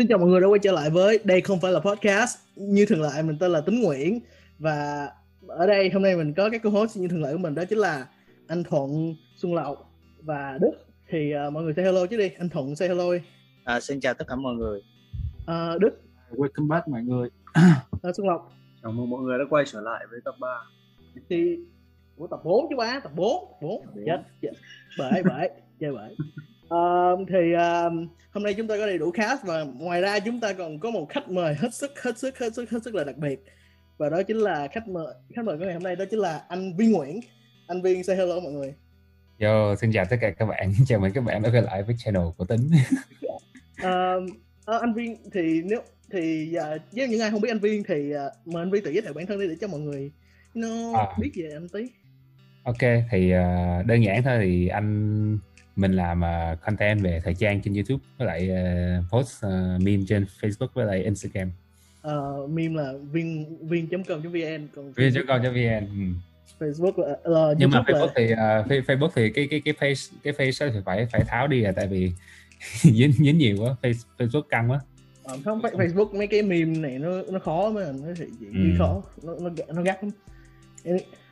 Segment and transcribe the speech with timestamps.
[0.00, 2.86] Xin chào mọi người đã quay trở lại với đây không phải là podcast như
[2.86, 4.20] thường lệ mình tên là Tính Nguyễn
[4.58, 5.08] và
[5.48, 7.78] ở đây hôm nay mình có các co-host như thường lệ của mình đó chính
[7.78, 8.06] là
[8.48, 9.92] anh Thuận, Xuân Lộc
[10.22, 10.72] và Đức
[11.08, 13.04] thì uh, mọi người say hello chứ đi anh Thuận say hello.
[13.64, 14.80] À, xin chào tất cả mọi người.
[15.42, 16.00] Uh, Đức.
[16.30, 17.28] Welcome back mọi người.
[18.08, 18.52] uh, Xuân Lộc.
[18.82, 20.48] Chào mừng mọi người đã quay trở lại với tập 3
[21.28, 21.58] Thì
[22.16, 24.52] của tập 4 chứ ba tập 4 4 chết, chết.
[24.98, 26.16] bởi bởi chơi bởi
[26.74, 27.92] uh, thì uh,
[28.30, 30.90] hôm nay chúng ta có đầy đủ cast và ngoài ra chúng ta còn có
[30.90, 33.44] một khách mời hết sức hết sức hết sức hết sức là đặc biệt.
[33.98, 36.42] Và đó chính là khách mời khách mời của ngày hôm nay đó chính là
[36.48, 37.20] anh Viên Nguyễn.
[37.66, 38.74] Anh Viên say hello mọi người.
[39.40, 40.72] Yo, xin chào tất cả các bạn.
[40.86, 42.70] Chào mừng các bạn đã quay lại với channel của tính.
[43.80, 44.22] Uh,
[44.76, 45.80] uh, anh Viên thì nếu
[46.12, 48.90] thì uh, với những ai không biết anh Viên thì uh, mời anh Viên tự
[48.90, 50.10] giới thiệu bản thân đi để cho mọi người
[50.54, 51.06] nó à.
[51.18, 51.80] biết về anh tí.
[52.62, 55.38] Ok thì uh, đơn giản thôi thì anh
[55.80, 60.02] mình làm uh, content về thời trang trên YouTube với lại uh, post uh, meme
[60.08, 61.50] trên Facebook với lại Instagram.
[62.08, 66.14] Uh, meme là viên viên.com.vn còn viên.com.vn ừ.
[66.58, 67.12] Facebook là
[67.50, 68.12] uh, nhưng mà Facebook là...
[68.16, 68.32] thì
[68.80, 71.72] uh, Facebook thì cái cái cái face cái face thì phải phải tháo đi à
[71.76, 72.12] tại vì
[72.82, 74.80] dính dính nhiều quá face, Facebook căng quá
[75.24, 78.74] ờ, không Facebook mấy cái meme này nó nó khó mà nó thì ừ.
[78.78, 80.12] khó nó nó nó gắt lắm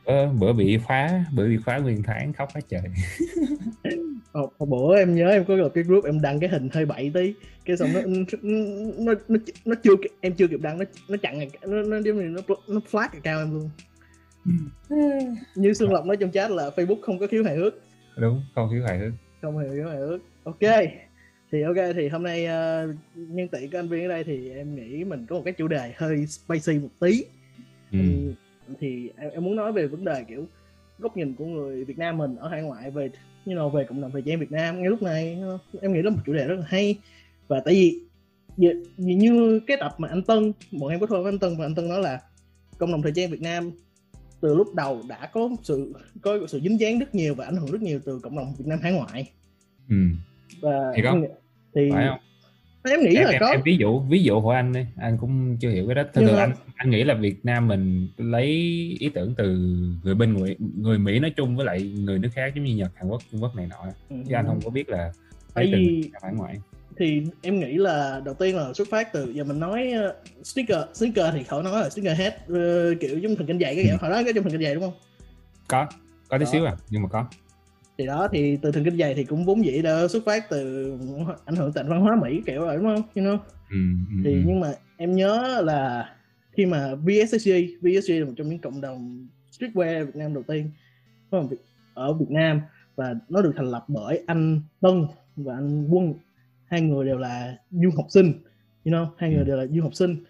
[0.05, 2.81] bữa, bữa bị khóa bữa bị khóa nguyên tháng khóc hết trời
[4.33, 6.85] Hồi, hồi bữa em nhớ em có gặp cái group em đăng cái hình hơi
[6.85, 7.33] bậy tí.
[7.65, 8.01] Cái xong nó
[8.97, 12.23] nó nó nó, chưa em chưa kịp đăng nó nó chặn nó nó giống như
[12.23, 13.69] nó nó flag cao em luôn.
[15.55, 17.73] Như Xuân Lộc nói trong chat là Facebook không có khiếu hài hước.
[18.17, 19.13] Đúng không khiếu hài hước.
[19.41, 20.21] Không hề khiếu hài hước.
[20.43, 20.59] Ok
[21.51, 24.75] thì ok thì hôm nay uh, nhân tiện của anh viên ở đây thì em
[24.75, 27.23] nghĩ mình có một cái chủ đề hơi spicy một tí.
[27.91, 27.99] Ừ.
[27.99, 28.33] thì,
[28.79, 30.45] thì em, em muốn nói về vấn đề kiểu
[30.99, 33.09] góc nhìn của người Việt Nam mình ở hải ngoại về
[33.45, 35.37] như nào về cộng đồng thời trang Việt Nam ngay lúc này
[35.81, 36.95] em nghĩ đó là một chủ đề rất là hay.
[37.47, 37.99] Và tại vì
[38.97, 41.65] vì như cái tập mà anh Tân bọn em có thôi với anh Tân và
[41.65, 42.21] anh Tân nói là
[42.77, 43.71] cộng đồng thời trang Việt Nam
[44.41, 47.71] từ lúc đầu đã có sự có sự dính dáng rất nhiều và ảnh hưởng
[47.71, 49.31] rất nhiều từ cộng đồng Việt Nam hải ngoại.
[49.89, 49.95] Ừ.
[50.61, 51.17] và thì có.
[51.75, 52.19] thì phải không?
[52.91, 53.47] em nghĩ em, là em, có.
[53.47, 54.85] em ví dụ ví dụ của anh đi.
[54.97, 56.03] Anh cũng chưa hiểu cái đó.
[56.13, 58.45] Thường thường anh anh nghĩ là Việt Nam mình lấy
[58.99, 59.57] ý tưởng từ
[60.03, 62.91] người bên người người Mỹ nói chung với lại người nước khác giống như Nhật
[62.95, 63.85] Hàn Quốc Trung Quốc này nọ.
[64.09, 64.15] Ừ.
[64.29, 65.11] chứ anh không có biết là
[65.53, 66.59] tại vì hải ngoại
[66.97, 70.77] thì em nghĩ là đầu tiên là xuất phát từ giờ mình nói uh, sneaker
[70.93, 73.97] sneaker thì khỏi nói là sneaker head uh, kiểu giống thần kinh dày cái kiểu
[74.01, 74.93] hồi đó cái trong thần kinh dày đúng không?
[75.67, 75.87] Có
[76.29, 77.25] có tí xíu à nhưng mà có.
[77.97, 80.91] Thì đó thì từ thần kinh dày thì cũng vốn dĩ đã xuất phát từ
[81.45, 83.03] ảnh hưởng từ văn hóa mỹ kiểu rồi đúng không?
[83.15, 83.37] You know?
[83.69, 83.77] Ừ,
[84.09, 84.41] ừ, thì ừ.
[84.45, 86.09] nhưng mà em nhớ là
[86.59, 90.71] khi mà VSG VSG là một trong những cộng đồng streetwear Việt Nam đầu tiên
[91.93, 92.61] ở Việt Nam
[92.95, 95.05] và nó được thành lập bởi anh Tân
[95.35, 96.13] và anh Quân.
[96.65, 98.33] Hai người đều là du học sinh
[98.85, 99.43] you know hai người ừ.
[99.43, 100.23] đều là du học sinh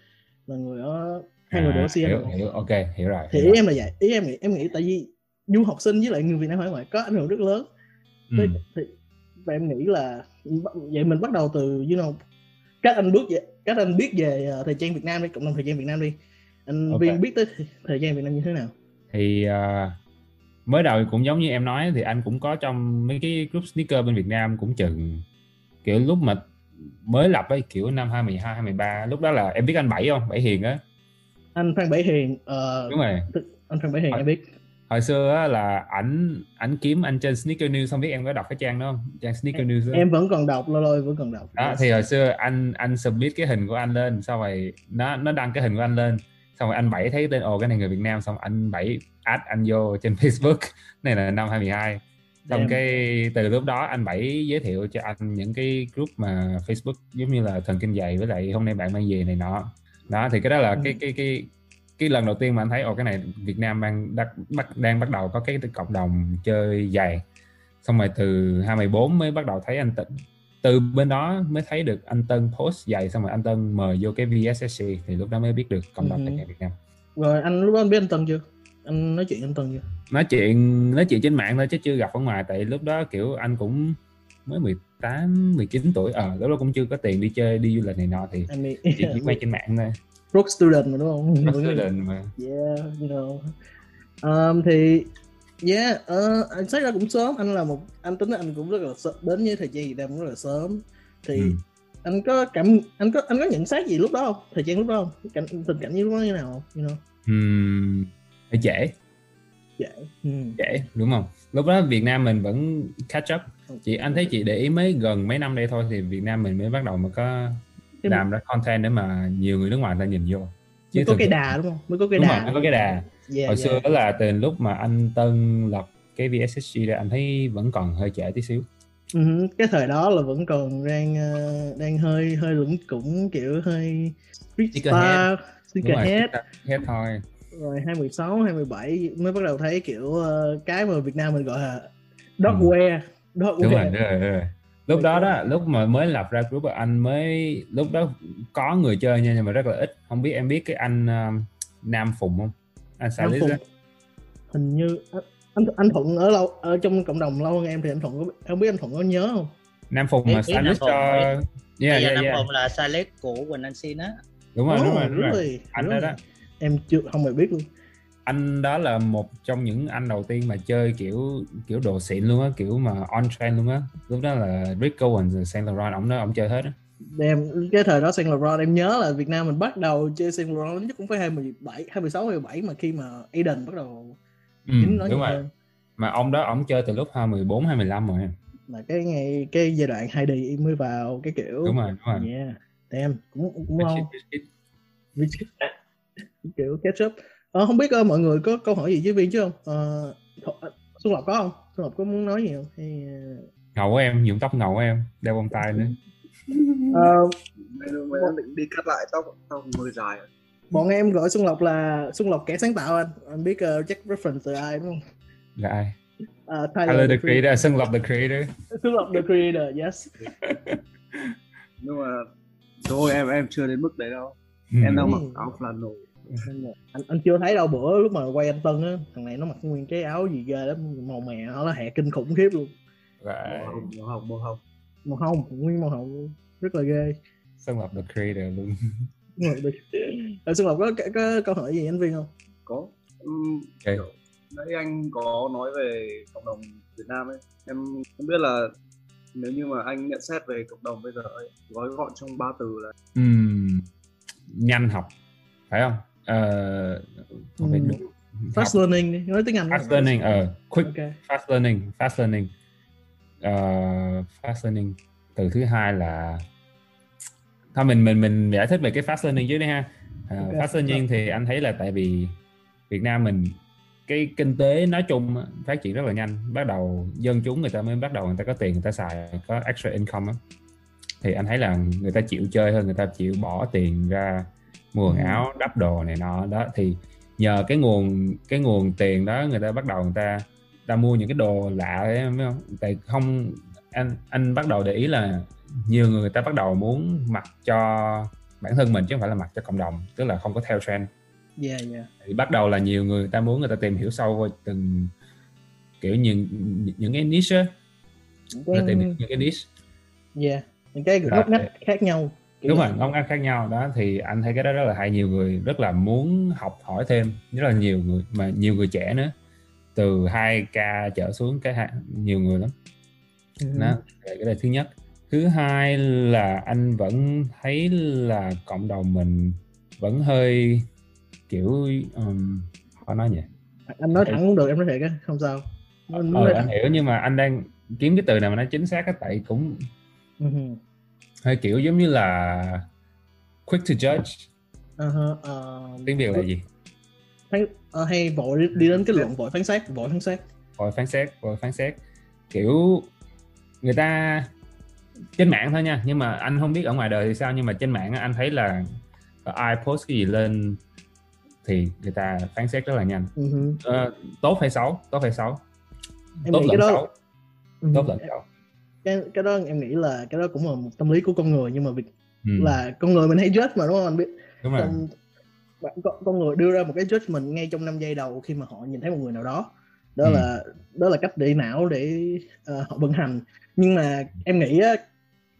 [0.46, 3.40] là người ở hai à, người đều ở CM hiểu, hiểu ok hiểu rồi thì
[3.40, 5.06] ý em là vậy ý em nghĩ em nghĩ tại vì
[5.46, 7.64] du học sinh với lại người Việt Nam hải ngoại có ảnh hưởng rất lớn.
[8.38, 8.46] Ừ.
[8.76, 8.82] thì,
[9.44, 10.24] và em nghĩ là
[10.74, 12.12] vậy mình bắt đầu từ you know
[12.82, 15.44] các anh bước về các anh biết về uh, thời trang Việt Nam đi cộng
[15.44, 16.12] đồng thời trang Việt Nam đi.
[16.66, 17.08] Anh okay.
[17.08, 17.46] viên biết tới
[17.84, 18.66] thời gian Việt Nam như thế nào?
[19.12, 19.92] Thì uh,
[20.66, 23.64] mới đầu cũng giống như em nói thì anh cũng có trong mấy cái group
[23.66, 25.22] sneaker bên Việt Nam cũng chừng
[25.84, 26.34] kiểu lúc mà
[27.04, 30.28] mới lập ấy kiểu năm 2012 2013 lúc đó là em biết anh Bảy không?
[30.28, 30.78] Bảy Hiền á.
[31.54, 33.20] Anh Phan Bảy Hiền uh, đúng rồi.
[33.68, 34.44] anh Phan Bảy Hiền em biết
[34.90, 38.32] hồi xưa á, là ảnh ảnh kiếm anh trên sneaker news không biết em có
[38.32, 39.04] đọc cái trang đó không?
[39.20, 39.98] Trang sneaker news đó.
[39.98, 41.54] em vẫn còn đọc lo lôi vẫn còn đọc.
[41.54, 45.16] Đó thì hồi xưa anh anh submit cái hình của anh lên sau rồi nó
[45.16, 46.16] nó đăng cái hình của anh lên.
[46.58, 48.98] Xong rồi anh bảy thấy tên ồ cái này người Việt Nam xong anh bảy
[49.22, 50.58] add anh vô trên Facebook.
[51.02, 52.00] Này là năm 2012
[52.50, 56.58] xong cái từ lúc đó anh bảy giới thiệu cho anh những cái group mà
[56.66, 59.36] Facebook giống như là thần kinh dày với lại hôm nay bạn mang về này
[59.36, 59.72] nọ.
[60.08, 60.80] Đó thì cái đó là ừ.
[60.84, 61.44] cái cái cái
[62.00, 64.76] cái lần đầu tiên mà anh thấy ồ cái này Việt Nam đang bắt, bắt
[64.76, 67.20] đang bắt đầu có cái cộng đồng chơi giày.
[67.82, 70.16] Xong rồi từ 2014 mới bắt đầu thấy anh Tịnh
[70.62, 73.98] từ bên đó mới thấy được anh Tân post giày xong rồi anh Tân mời
[74.00, 76.46] vô cái VSSC thì lúc đó mới biết được cộng đồng uh-huh.
[76.46, 76.70] Việt Nam.
[77.16, 78.40] Rồi anh lúc đó anh biết anh Tân chưa?
[78.84, 79.88] Anh nói chuyện anh Tân chưa?
[80.10, 83.04] Nói chuyện nói chuyện trên mạng thôi chứ chưa gặp ở ngoài tại lúc đó
[83.04, 83.94] kiểu anh cũng
[84.46, 86.12] mới 18 19 tuổi.
[86.12, 88.28] Ờ à, lúc đó cũng chưa có tiền đi chơi đi du lịch này nọ
[88.32, 88.46] thì
[88.82, 89.92] chỉ, chỉ quay trên mạng thôi
[90.32, 91.36] rock student mà đúng không?
[91.46, 92.22] Rock student mà.
[92.38, 93.40] Yeah you know.
[94.22, 95.04] Um, thì
[95.66, 97.34] yeah uh, anh thấy ra cũng sớm.
[97.38, 99.96] Anh là một anh tính anh cũng rất là sớm, đến với thời gian Việt
[99.96, 100.80] Nam rất là sớm.
[101.26, 101.50] Thì ừ.
[102.02, 102.66] anh có cảm
[102.98, 104.42] anh có anh có nhận xét gì lúc đó không?
[104.54, 105.30] Thời gian lúc đó không?
[105.32, 106.84] Cảnh tình cảnh như lúc đó như nào không?
[106.84, 106.96] You know.
[107.32, 108.04] Uhm,
[108.52, 108.86] hơi trễ
[109.78, 109.86] trễ
[110.22, 110.54] hmm.
[110.58, 111.24] trễ đúng không?
[111.52, 113.40] Lúc đó Việt Nam mình vẫn catch up.
[113.82, 116.42] Chị anh thấy chị để ý mấy gần mấy năm đây thôi thì Việt Nam
[116.42, 117.48] mình mới bắt đầu mà có
[118.02, 120.38] Cái- làm ra content để mà nhiều người nước ngoài người ta nhìn vô.
[120.94, 121.78] Mới có cái đà đúng không?
[121.88, 122.36] Mới có cái đúng đà.
[122.36, 122.86] rồi mới có cái đà.
[122.88, 123.58] Yeah, hồi yeah.
[123.58, 125.86] xưa đó là từ lúc mà anh Tân lập
[126.16, 128.62] cái VSSG ra anh thấy vẫn còn hơi trễ tí xíu.
[129.14, 133.60] Ừ, cái thời đó là vẫn còn đang ờ, đang hơi hơi lủng củng kiểu
[133.64, 136.26] hơi street Sneaker star đúng sneaker rồi
[136.66, 136.82] head.
[136.86, 137.20] thôi.
[137.60, 141.58] Rồi 2016 2017 mới bắt đầu thấy kiểu ờ, cái mà Việt Nam mình gọi
[141.60, 141.80] là
[142.38, 142.44] Ừ.
[142.44, 143.00] wear
[143.34, 144.42] dog đúng rồi đúng rồi, đúng rồi.
[144.86, 148.12] Lúc đó đó lúc mà mới lập ra group anh mới lúc đó
[148.52, 149.96] có người chơi nha nhưng mà rất là ít.
[150.08, 151.44] Không biết em biết cái anh um,
[151.82, 152.50] Nam Phùng không?
[152.76, 153.50] Anh Nam Salis Phùng.
[154.52, 155.22] hình như anh
[155.54, 158.18] anh, anh Thuận ở lâu ở trong cộng đồng lâu hơn em thì anh Thuận
[158.18, 159.46] có không biết anh Thuận có nhớ không?
[159.90, 161.42] Nam Phùng mà Nam Salis Phùng, cho yeah,
[161.78, 162.36] giờ yeah, Nam yeah.
[162.36, 164.08] Phùng là Silet của Quỳnh Anh Xin á.
[164.54, 165.60] Đúng rồi đúng rồi Oh, đúng rồi.
[165.72, 166.10] anh đó đó.
[166.58, 167.60] Em chưa không hề biết luôn
[168.24, 172.24] anh đó là một trong những anh đầu tiên mà chơi kiểu kiểu đồ xịn
[172.24, 173.82] luôn á kiểu mà on trend luôn á.
[174.08, 176.72] Lúc đó là Rick Owens rồi Saint Laurent ổng đó ổng chơi hết á.
[177.20, 180.32] Em cái thời đó Saint Laurent em nhớ là Việt Nam mình bắt đầu chơi
[180.32, 184.16] Saint Laurent chắc cũng phải 27 26 27 mà khi mà Aiden bắt đầu
[184.66, 184.74] ừ,
[185.10, 185.30] đúng rồi.
[185.30, 185.48] hơn.
[185.96, 188.20] mà ông đó ổng chơi từ lúc 14 15 rồi.
[188.20, 188.30] Em
[188.68, 192.28] là cái ngày cái giai đoạn 2D mới vào cái kiểu đúng rồi đúng rồi.
[192.28, 192.56] Yeah
[192.90, 194.40] damn cũng cũng shit,
[195.14, 195.48] big shit.
[196.42, 197.12] Vì kiểu catch up
[197.52, 199.52] ờ, không biết ờ, mọi người có câu hỏi gì với viên chứ không?
[199.64, 201.50] Ờ, Th- ờ, Xuân Lộc có không?
[201.76, 202.64] Xuân Lộc có muốn nói gì không?
[202.76, 203.42] Hay ờ,
[203.74, 205.84] ngầu của em nhuộm tóc ngầu của em đeo bông tai nữa.
[206.94, 207.28] Ờ,
[208.08, 210.18] mới đang định đi cắt lại tóc tóc hơi dài.
[210.18, 210.26] rồi.
[210.70, 213.06] bọn em gọi Xuân Lộc là Xuân Lộc kẻ sáng tạo anh.
[213.30, 215.00] Anh biết ờ, chắc reference từ ai đúng không?
[215.56, 215.92] Là ai?
[216.46, 217.22] Ờ, Tyler the Creator.
[217.22, 217.60] Creator.
[217.60, 218.48] Xuân Lộc the Creator.
[218.82, 220.08] Xuân Lộc the creator yes.
[221.82, 222.06] Nhưng mà
[222.88, 224.34] thôi em em chưa đến mức đấy đâu.
[224.72, 224.78] Ừ.
[224.84, 225.94] em đang mặc áo flannel
[226.92, 229.46] anh anh chưa thấy đâu bữa lúc mà quay anh Tân á thằng này nó
[229.46, 230.76] mặc nguyên cái áo gì ghê lắm
[231.08, 232.66] màu mè nó là hẹ kinh khủng khiếp luôn.
[233.24, 233.64] Right.
[233.98, 234.58] màu hồng màu hồng
[235.04, 235.44] màu hồng.
[235.50, 237.14] Nguyên màu hồng luôn rất là ghê.
[237.58, 238.74] Xuân Lộc the Creator luôn.
[239.62, 239.70] Được
[240.44, 242.26] Ờ, Xuân Lộc có, có, có câu hỏi gì anh Viên không?
[242.64, 242.86] Có.
[243.18, 243.94] Um, Ok.
[243.96, 244.04] kiểu,
[244.56, 246.60] nãy anh có nói về cộng đồng
[246.96, 247.38] Việt Nam ấy.
[247.66, 247.76] Em
[248.16, 248.68] không biết là
[249.34, 252.38] nếu như mà anh nhận xét về cộng đồng bây giờ ấy, gói gọn trong
[252.38, 253.80] ba từ là Ừm,
[254.56, 255.08] nhanh học
[255.70, 255.94] phải không
[257.58, 257.90] Đúng.
[258.54, 258.90] Fast học.
[258.90, 261.12] learning đi nói tiếng Anh fast learning ờ quick ok.
[261.28, 262.48] fast learning fast learning.
[263.40, 263.52] Ờ,
[264.42, 264.94] fast learning
[265.34, 266.38] từ thứ hai là
[267.74, 269.84] thôi mình mình mình giải thích về cái fast learning trước đi ha.
[270.28, 270.52] Ờ, Ok.
[270.54, 272.26] fast learning thì anh thấy là tại vì
[272.88, 273.44] Việt Nam mình
[274.06, 276.52] cái kinh tế nói chung phát triển rất là nhanh.
[276.52, 278.92] Bắt đầu dân chúng người ta mới bắt đầu người ta có tiền người ta
[278.92, 280.38] xài có extra income á.
[281.22, 284.44] Thì anh thấy là người ta chịu chơi hơn người ta chịu bỏ tiền ra
[284.94, 285.24] mua quần Ừ.
[285.24, 286.96] áo đắp đồ này nọ đó thì
[287.38, 290.38] nhờ cái nguồn cái nguồn tiền đó người ta bắt đầu người ta
[290.86, 293.50] ta mua những cái đồ lạ ấy em biết không tại không
[293.90, 295.40] anh anh bắt đầu để ý là
[295.88, 297.76] nhiều người, người ta bắt đầu muốn mặc cho
[298.60, 300.60] bản thân mình chứ không phải là mặc cho cộng đồng tức là không có
[300.68, 301.08] theo trend.
[301.62, 302.04] Yeah yeah.
[302.26, 304.48] Thì bắt đầu là nhiều người, người ta muốn người ta tìm hiểu sâu vào
[304.64, 305.08] từng
[306.00, 306.46] kiểu những
[306.98, 307.66] những cái niche á.
[308.66, 309.58] Người ta tìm hiểu những cái niche.
[310.40, 310.64] Yeah
[310.94, 313.88] những cái Là- ngóc ngách khác nhau Kiểu đúng rồi ngóc ngách khác nhau đó
[313.94, 317.04] thì anh thấy cái đó rất là hay nhiều người rất là muốn học hỏi
[317.08, 319.30] thêm rất là nhiều người mà nhiều người trẻ nữa
[319.94, 322.70] từ 2k trở xuống cái nhiều người lắm
[323.60, 323.66] Ừ.
[323.80, 323.94] đó
[324.26, 324.90] Thì cái là thứ nhất
[325.30, 327.88] thứ hai là anh vẫn thấy
[328.28, 329.52] là cộng đồng mình
[329.98, 330.80] vẫn hơi
[331.48, 332.60] kiểu um,
[333.06, 333.42] họ nói nhỉ
[333.98, 335.60] anh nói thẳng cũng được em nói thiệt á không sao
[336.12, 336.68] Anh ờ, nói anh thẳng.
[336.68, 337.62] hiểu nhưng mà anh đang
[337.98, 339.76] kiếm cái từ nào mà nó chính xác á tại cũng
[340.38, 340.46] Ừ.
[341.44, 342.62] hơi kiểu giống như là
[343.64, 344.48] quick to judge.
[344.96, 346.62] Uh-huh, ờ, tiếng việt là gì?
[347.50, 350.40] Phán, ờ, hay vội đi, đến cái luận vội phán xét vội phán xét.
[350.76, 351.94] Vội phán xét vội phán xét.
[352.50, 353.02] Kiểu
[353.82, 354.44] người ta
[355.38, 357.66] trên mạng thôi nha nhưng mà anh không biết ở ngoài đời thì sao nhưng
[357.66, 358.84] mà trên mạng anh thấy là
[359.44, 360.76] ai post cái gì lên
[361.66, 363.26] thì người ta phán xét rất là nhanh.
[363.36, 363.74] Ừ.
[363.84, 364.12] Ờ,
[364.42, 365.00] tốt hay xấu?
[365.10, 365.58] Tốt hay xấu?
[366.44, 367.08] Em tốt lẫn xấu.
[367.80, 367.88] Ừ.
[367.94, 368.44] tốt lẫn xấu
[369.04, 371.50] cái cái đó em nghĩ là cái đó cũng là một tâm lý của con
[371.50, 372.14] người nhưng mà việc
[372.44, 372.50] ừ.
[372.62, 374.28] là con người mình hay judge mà đúng không anh biết
[374.64, 374.88] đúng rồi
[376.02, 378.66] con, con người đưa ra một cái judgment ngay trong 5 giây đầu khi mà
[378.68, 379.70] họ nhìn thấy một người nào đó
[380.16, 380.32] đó Ừ.
[380.34, 380.64] là
[380.94, 383.40] đó là cách để não để ờ, họ vận hành
[383.76, 384.80] nhưng mà em nghĩ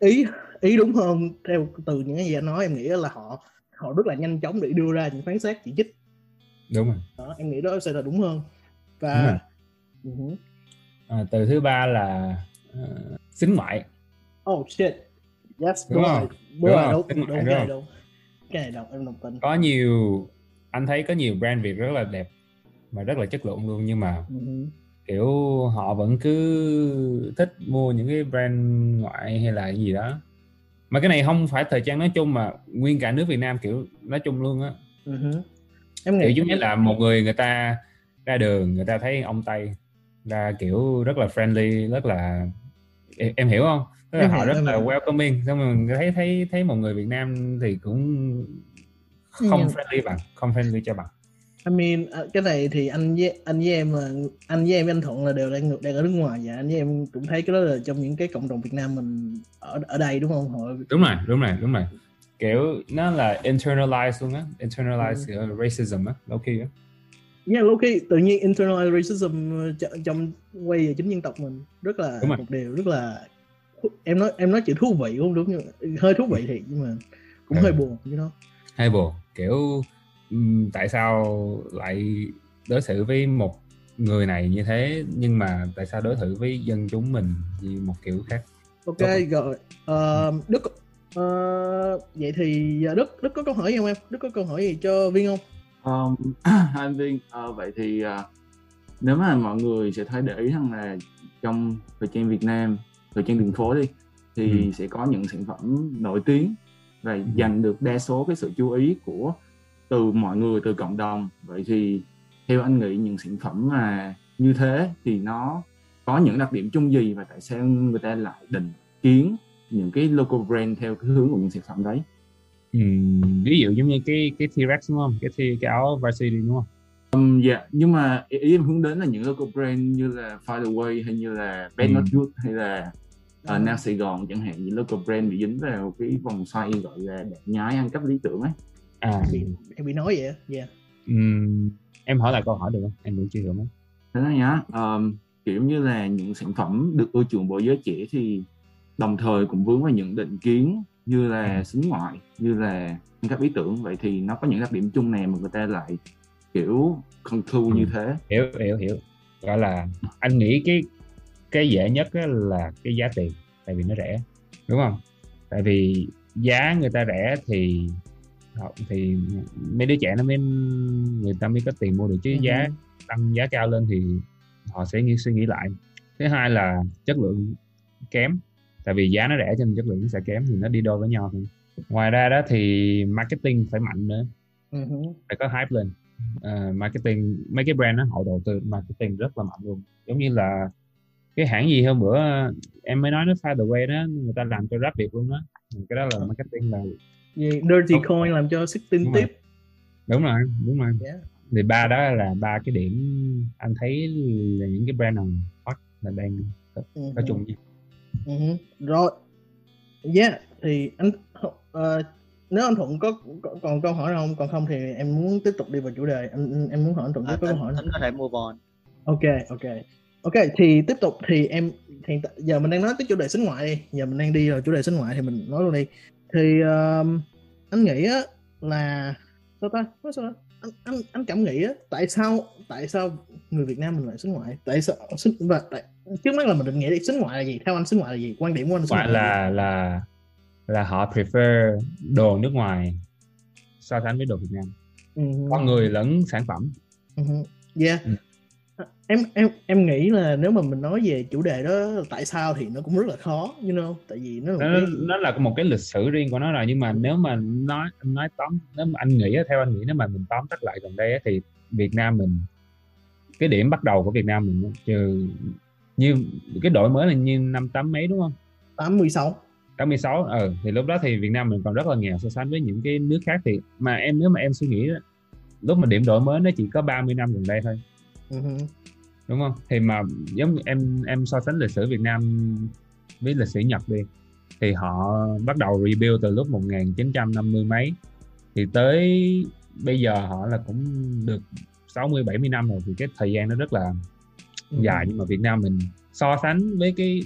[0.00, 0.24] ý
[0.60, 3.42] ý đúng hơn theo từ những cái gì anh nói em nghĩ là họ
[3.76, 5.96] họ rất là nhanh chóng để đưa ra những phán xét chỉ trích
[6.74, 8.40] đúng rồi đó em nghĩ đó sẽ là đúng hơn
[9.00, 9.32] Đúng rồi.
[9.32, 9.38] và
[10.04, 10.34] hứ.
[11.08, 12.36] à, từ thứ ba là
[12.70, 13.84] uh, xính ngoại
[14.50, 14.94] oh shit.
[15.58, 17.86] Yes Đúng đúng, rồi Đúng đúng rồi đúng, đúng, đúng đúng
[18.50, 19.40] cái này đồng em đồng tình.
[19.40, 20.28] Có nhiều
[20.70, 22.28] anh thấy có nhiều brand Việt rất là đẹp
[22.92, 24.66] và rất là chất lượng luôn nhưng mà hứ.
[25.06, 25.26] kiểu
[25.66, 28.54] họ vẫn cứ thích mua những cái brand
[29.00, 30.20] ngoại hay là gì đó.
[30.90, 33.58] Mà cái này không phải thời trang nói chung mà nguyên cả nước Việt Nam
[33.62, 34.70] kiểu nói chung luôn á.
[35.04, 35.42] Uh-huh.
[36.04, 37.76] em kiểu nghĩ giống như là một người người ta
[38.26, 39.76] ra đường người ta thấy ông tây
[40.24, 42.46] ra kiểu rất là friendly rất là
[43.20, 43.82] em, em hiểu không?
[44.10, 44.86] Tức là Em họ rất là hiểu.
[44.86, 45.44] welcoming.
[45.46, 48.44] Xong rồi mình thấy thấy thấy một người Việt Nam thì cũng
[49.30, 49.66] không Ừ.
[49.74, 51.06] friendly bằng không friendly cho bằng.
[51.66, 54.08] I mean à, cái này thì anh với anh với em là
[54.46, 56.66] anh với em với anh Thuận là đều đang đang ở nước ngoài và anh
[56.66, 59.38] với em cũng thấy cái đó là trong những cái cộng đồng Việt Nam mình
[59.58, 60.48] ở ở đây đúng không?
[60.48, 60.58] Họ
[60.90, 61.84] đúng rồi đúng rồi đúng rồi.
[62.38, 64.44] Kiểu nó là internalized luôn á.
[64.58, 65.56] Internalized Ừ.
[65.62, 66.66] racism á low key á
[67.46, 69.32] Yeah, khi tự nhiên internalized racism
[69.78, 70.32] ch- trong
[70.64, 71.64] quay về chính dân tộc mình.
[71.82, 73.26] Rất là một điều rất là
[74.04, 76.82] em nói em nói chữ thú vị cũng đúng nhưng hơi thú vị thiệt nhưng
[76.82, 76.96] mà
[77.48, 77.62] cũng Ừ.
[77.62, 78.30] hơi buồn chứ nó
[78.74, 79.12] hay buồn.
[79.34, 79.82] Kiểu
[80.72, 81.24] tại sao
[81.72, 82.26] lại
[82.68, 83.60] đối xử với một
[83.98, 87.80] người này như thế nhưng mà tại sao đối xử với dân chúng mình như
[87.80, 88.42] một kiểu khác?
[88.86, 88.98] Ok
[89.30, 89.56] rồi.
[89.86, 90.62] Ờ, Đức
[91.14, 93.96] ờ, vậy thì Đức Đức có câu hỏi gì không em?
[94.10, 95.38] Đức có câu hỏi gì cho Viên không
[95.84, 96.14] Um,
[96.74, 98.24] anh Viên, ờ, vậy thì ờ,
[99.00, 100.96] nếu mà mọi người sẽ thấy để ý rằng là
[101.42, 102.78] trong thời trang Việt Nam,
[103.14, 103.88] thời trang đường phố đi,
[104.36, 104.72] thì Ừ.
[104.72, 106.54] sẽ có những sản phẩm nổi tiếng
[107.02, 109.34] và giành được đa số cái sự chú ý của
[109.88, 111.28] từ mọi người, từ cộng đồng.
[111.42, 112.02] Vậy thì
[112.48, 115.62] theo anh nghĩ những sản phẩm mà như thế thì nó
[116.04, 118.72] có những đặc điểm chung gì và tại sao người ta lại định
[119.02, 119.36] kiến
[119.70, 122.02] những cái local brand theo cái hướng của những sản phẩm đấy?
[122.72, 125.18] Ừm, ví dụ giống như cái cái T-Rex đúng không?
[125.20, 126.64] Cái thi cái áo varsity đúng không?
[127.12, 127.60] Um, dạ.
[127.72, 131.14] Nhưng mà ý, ý em hướng đến là những local brand như là Away hay
[131.14, 131.94] như là Bad Ừ.
[131.94, 132.92] Not Good hay là
[133.56, 134.64] uh, Nam Sài Gòn chẳng hạn.
[134.64, 138.04] Những local brand bị dính vào cái vòng xoay gọi là đẹp nhái ăn cắp
[138.04, 138.52] lý tưởng ấy.
[138.98, 139.44] À bị
[139.76, 140.68] em bị nói vậy á yeah.
[141.06, 141.70] ừm,
[142.04, 142.92] em hỏi lại câu hỏi được không?
[143.02, 143.66] Em vẫn chưa hiểu mấy.
[144.14, 144.62] Thế đó nhá.
[144.72, 148.42] Um, kiểu như là những sản phẩm được ưa chuộng bởi giới trẻ thì
[148.98, 151.62] đồng thời cũng vướng vào những định kiến như là Ừ.
[151.64, 153.82] xính ngoại như là ăn cắp ý tưởng.
[153.82, 155.98] Vậy thì nó có những đặc điểm chung nào mà người ta lại
[156.54, 157.90] kiểu conclude như Ừ.
[157.92, 158.14] thế.
[158.30, 158.96] Hiểu hiểu hiểu.
[159.42, 159.86] Gọi là
[160.18, 160.82] anh nghĩ cái
[161.50, 163.32] cái dễ nhất là cái giá tiền
[163.66, 164.22] tại vì nó rẻ
[164.68, 165.00] đúng không?
[165.48, 167.88] Tại vì giá người ta rẻ thì
[168.88, 169.16] thì
[169.56, 170.38] mấy đứa trẻ nó mới
[171.22, 172.16] người ta mới có tiền mua được.
[172.22, 172.38] Chứ Ừ.
[172.40, 172.68] giá
[173.08, 174.02] tăng giá cao lên thì
[174.72, 175.68] họ sẽ nghĩ suy nghĩ lại.
[176.18, 177.54] Thứ hai là chất lượng
[178.10, 178.38] kém
[178.84, 180.80] tại vì giá nó rẻ cho nên chất lượng nó sẽ kém thì nó đi
[180.80, 181.44] đôi với nhau thôi.
[181.88, 184.26] Ngoài ra đó thì marketing phải mạnh nữa.
[184.72, 184.78] Hứ.
[185.28, 185.90] phải có hype lên.
[186.40, 189.82] Ờ, marketing mấy cái brand đó họ đầu tư marketing rất là mạnh luôn.
[190.06, 190.70] Giống như là
[191.36, 192.18] cái hãng gì hôm bữa
[192.82, 195.30] em mới nói nó Find the Way đó người ta làm cho rap Việt luôn
[195.30, 195.40] đó.
[195.88, 196.82] Cái đó là marketing là
[197.36, 198.02] Gì, Dirty Đúng.
[198.08, 199.26] Coin làm cho sức tin tiếp.
[200.06, 200.92] Đúng rồi đúng rồi.
[201.04, 201.20] Yeah.
[201.52, 202.94] thì ba đó là ba cái điểm
[203.58, 204.08] anh thấy
[204.60, 205.28] là những cái brand nào
[205.64, 206.38] hot là đang
[206.74, 207.22] có, Ừ hứ.
[207.26, 207.56] chung nhau
[208.26, 208.32] Hứ.
[208.80, 209.10] rồi.
[210.14, 211.10] Yeah thì anh
[211.72, 212.02] ờ,
[212.50, 213.12] nếu anh Thuận có,
[213.42, 214.36] có còn câu hỏi nào không?
[214.36, 216.28] Còn không thì em muốn tiếp tục đi vào chủ đề.
[216.32, 218.32] Anh anh- em muốn hỏi anh Thuận à, có câu hỏi tính có thể move
[218.32, 218.58] on.
[219.04, 219.60] Ok ok.
[220.22, 221.72] Ok thì tiếp tục thì em
[222.04, 223.82] thì t- giờ mình đang nói tới chủ đề xính ngoại đi.
[223.92, 225.86] Giờ mình đang đi vào chủ đề xính ngoại thì mình nói luôn đi.
[226.34, 227.20] Thì um,
[227.70, 228.20] anh nghĩ á
[228.60, 229.14] là
[229.60, 229.84] sao ta?
[230.02, 230.40] Nói sao ta?
[230.60, 234.18] Anh anh anh cảm nghĩ á tại sao tại sao người Việt Nam mình lại
[234.18, 235.82] xính ngoại tại sao xính và tại
[236.24, 238.12] trước mắt là mình định nghĩa đi xính ngoại là gì theo anh xính ngoại
[238.12, 240.02] là gì quan điểm của anh xính ngoại ngoại là là
[240.66, 242.94] là họ prefer đồ nước ngoài
[243.80, 244.64] so sánh với đồ Việt Nam
[245.14, 245.22] Ừ.
[245.50, 246.72] con người lẫn sản phẩm
[247.16, 247.22] Ừ.
[247.80, 248.04] Yeah.
[248.04, 248.10] Ừ.
[249.10, 252.54] Em em em nghĩ là nếu mà mình nói về chủ đề đó tại sao
[252.54, 254.86] thì nó cũng rất là khó, you know, tại vì nó là một nó, cái
[254.98, 257.88] nó là một cái lịch sử riêng của nó rồi nhưng mà nếu mà nói
[258.04, 260.78] nói tóm nếu mà anh nghĩ theo anh nghĩ nếu mà mình tóm tắt lại
[260.82, 261.40] gần đây thì
[261.70, 262.38] Việt Nam mình
[263.38, 265.28] cái điểm bắt đầu của Việt Nam mình trừ
[265.96, 266.14] như
[266.62, 268.32] cái đổi mới là như năm tám mấy đúng không
[268.76, 269.36] 86.
[269.76, 272.50] 86 ờ thì lúc đó thì Việt Nam mình còn rất là nghèo so sánh
[272.50, 274.88] với những cái nước khác thì mà em nếu mà em suy nghĩ
[275.62, 277.80] lúc mà điểm đổi mới nó chỉ có 30 năm gần đây thôi
[278.30, 278.36] Ừ.
[279.30, 279.52] đúng không?
[279.68, 280.02] Thì mà
[280.34, 282.20] giống như em em so sánh lịch sử Việt Nam
[283.20, 284.00] với lịch sử Nhật đi
[284.60, 287.92] thì họ bắt đầu rebuild từ lúc 1950 mấy.
[288.54, 288.98] Thì tới
[289.84, 290.84] bây giờ họ là cũng
[291.26, 291.40] được
[291.88, 293.92] 60 70 năm rồi thì cái thời gian nó rất là
[294.70, 294.78] Ừ.
[294.82, 295.04] dài.
[295.08, 295.78] nhưng mà Việt Nam mình
[296.12, 297.22] so sánh với cái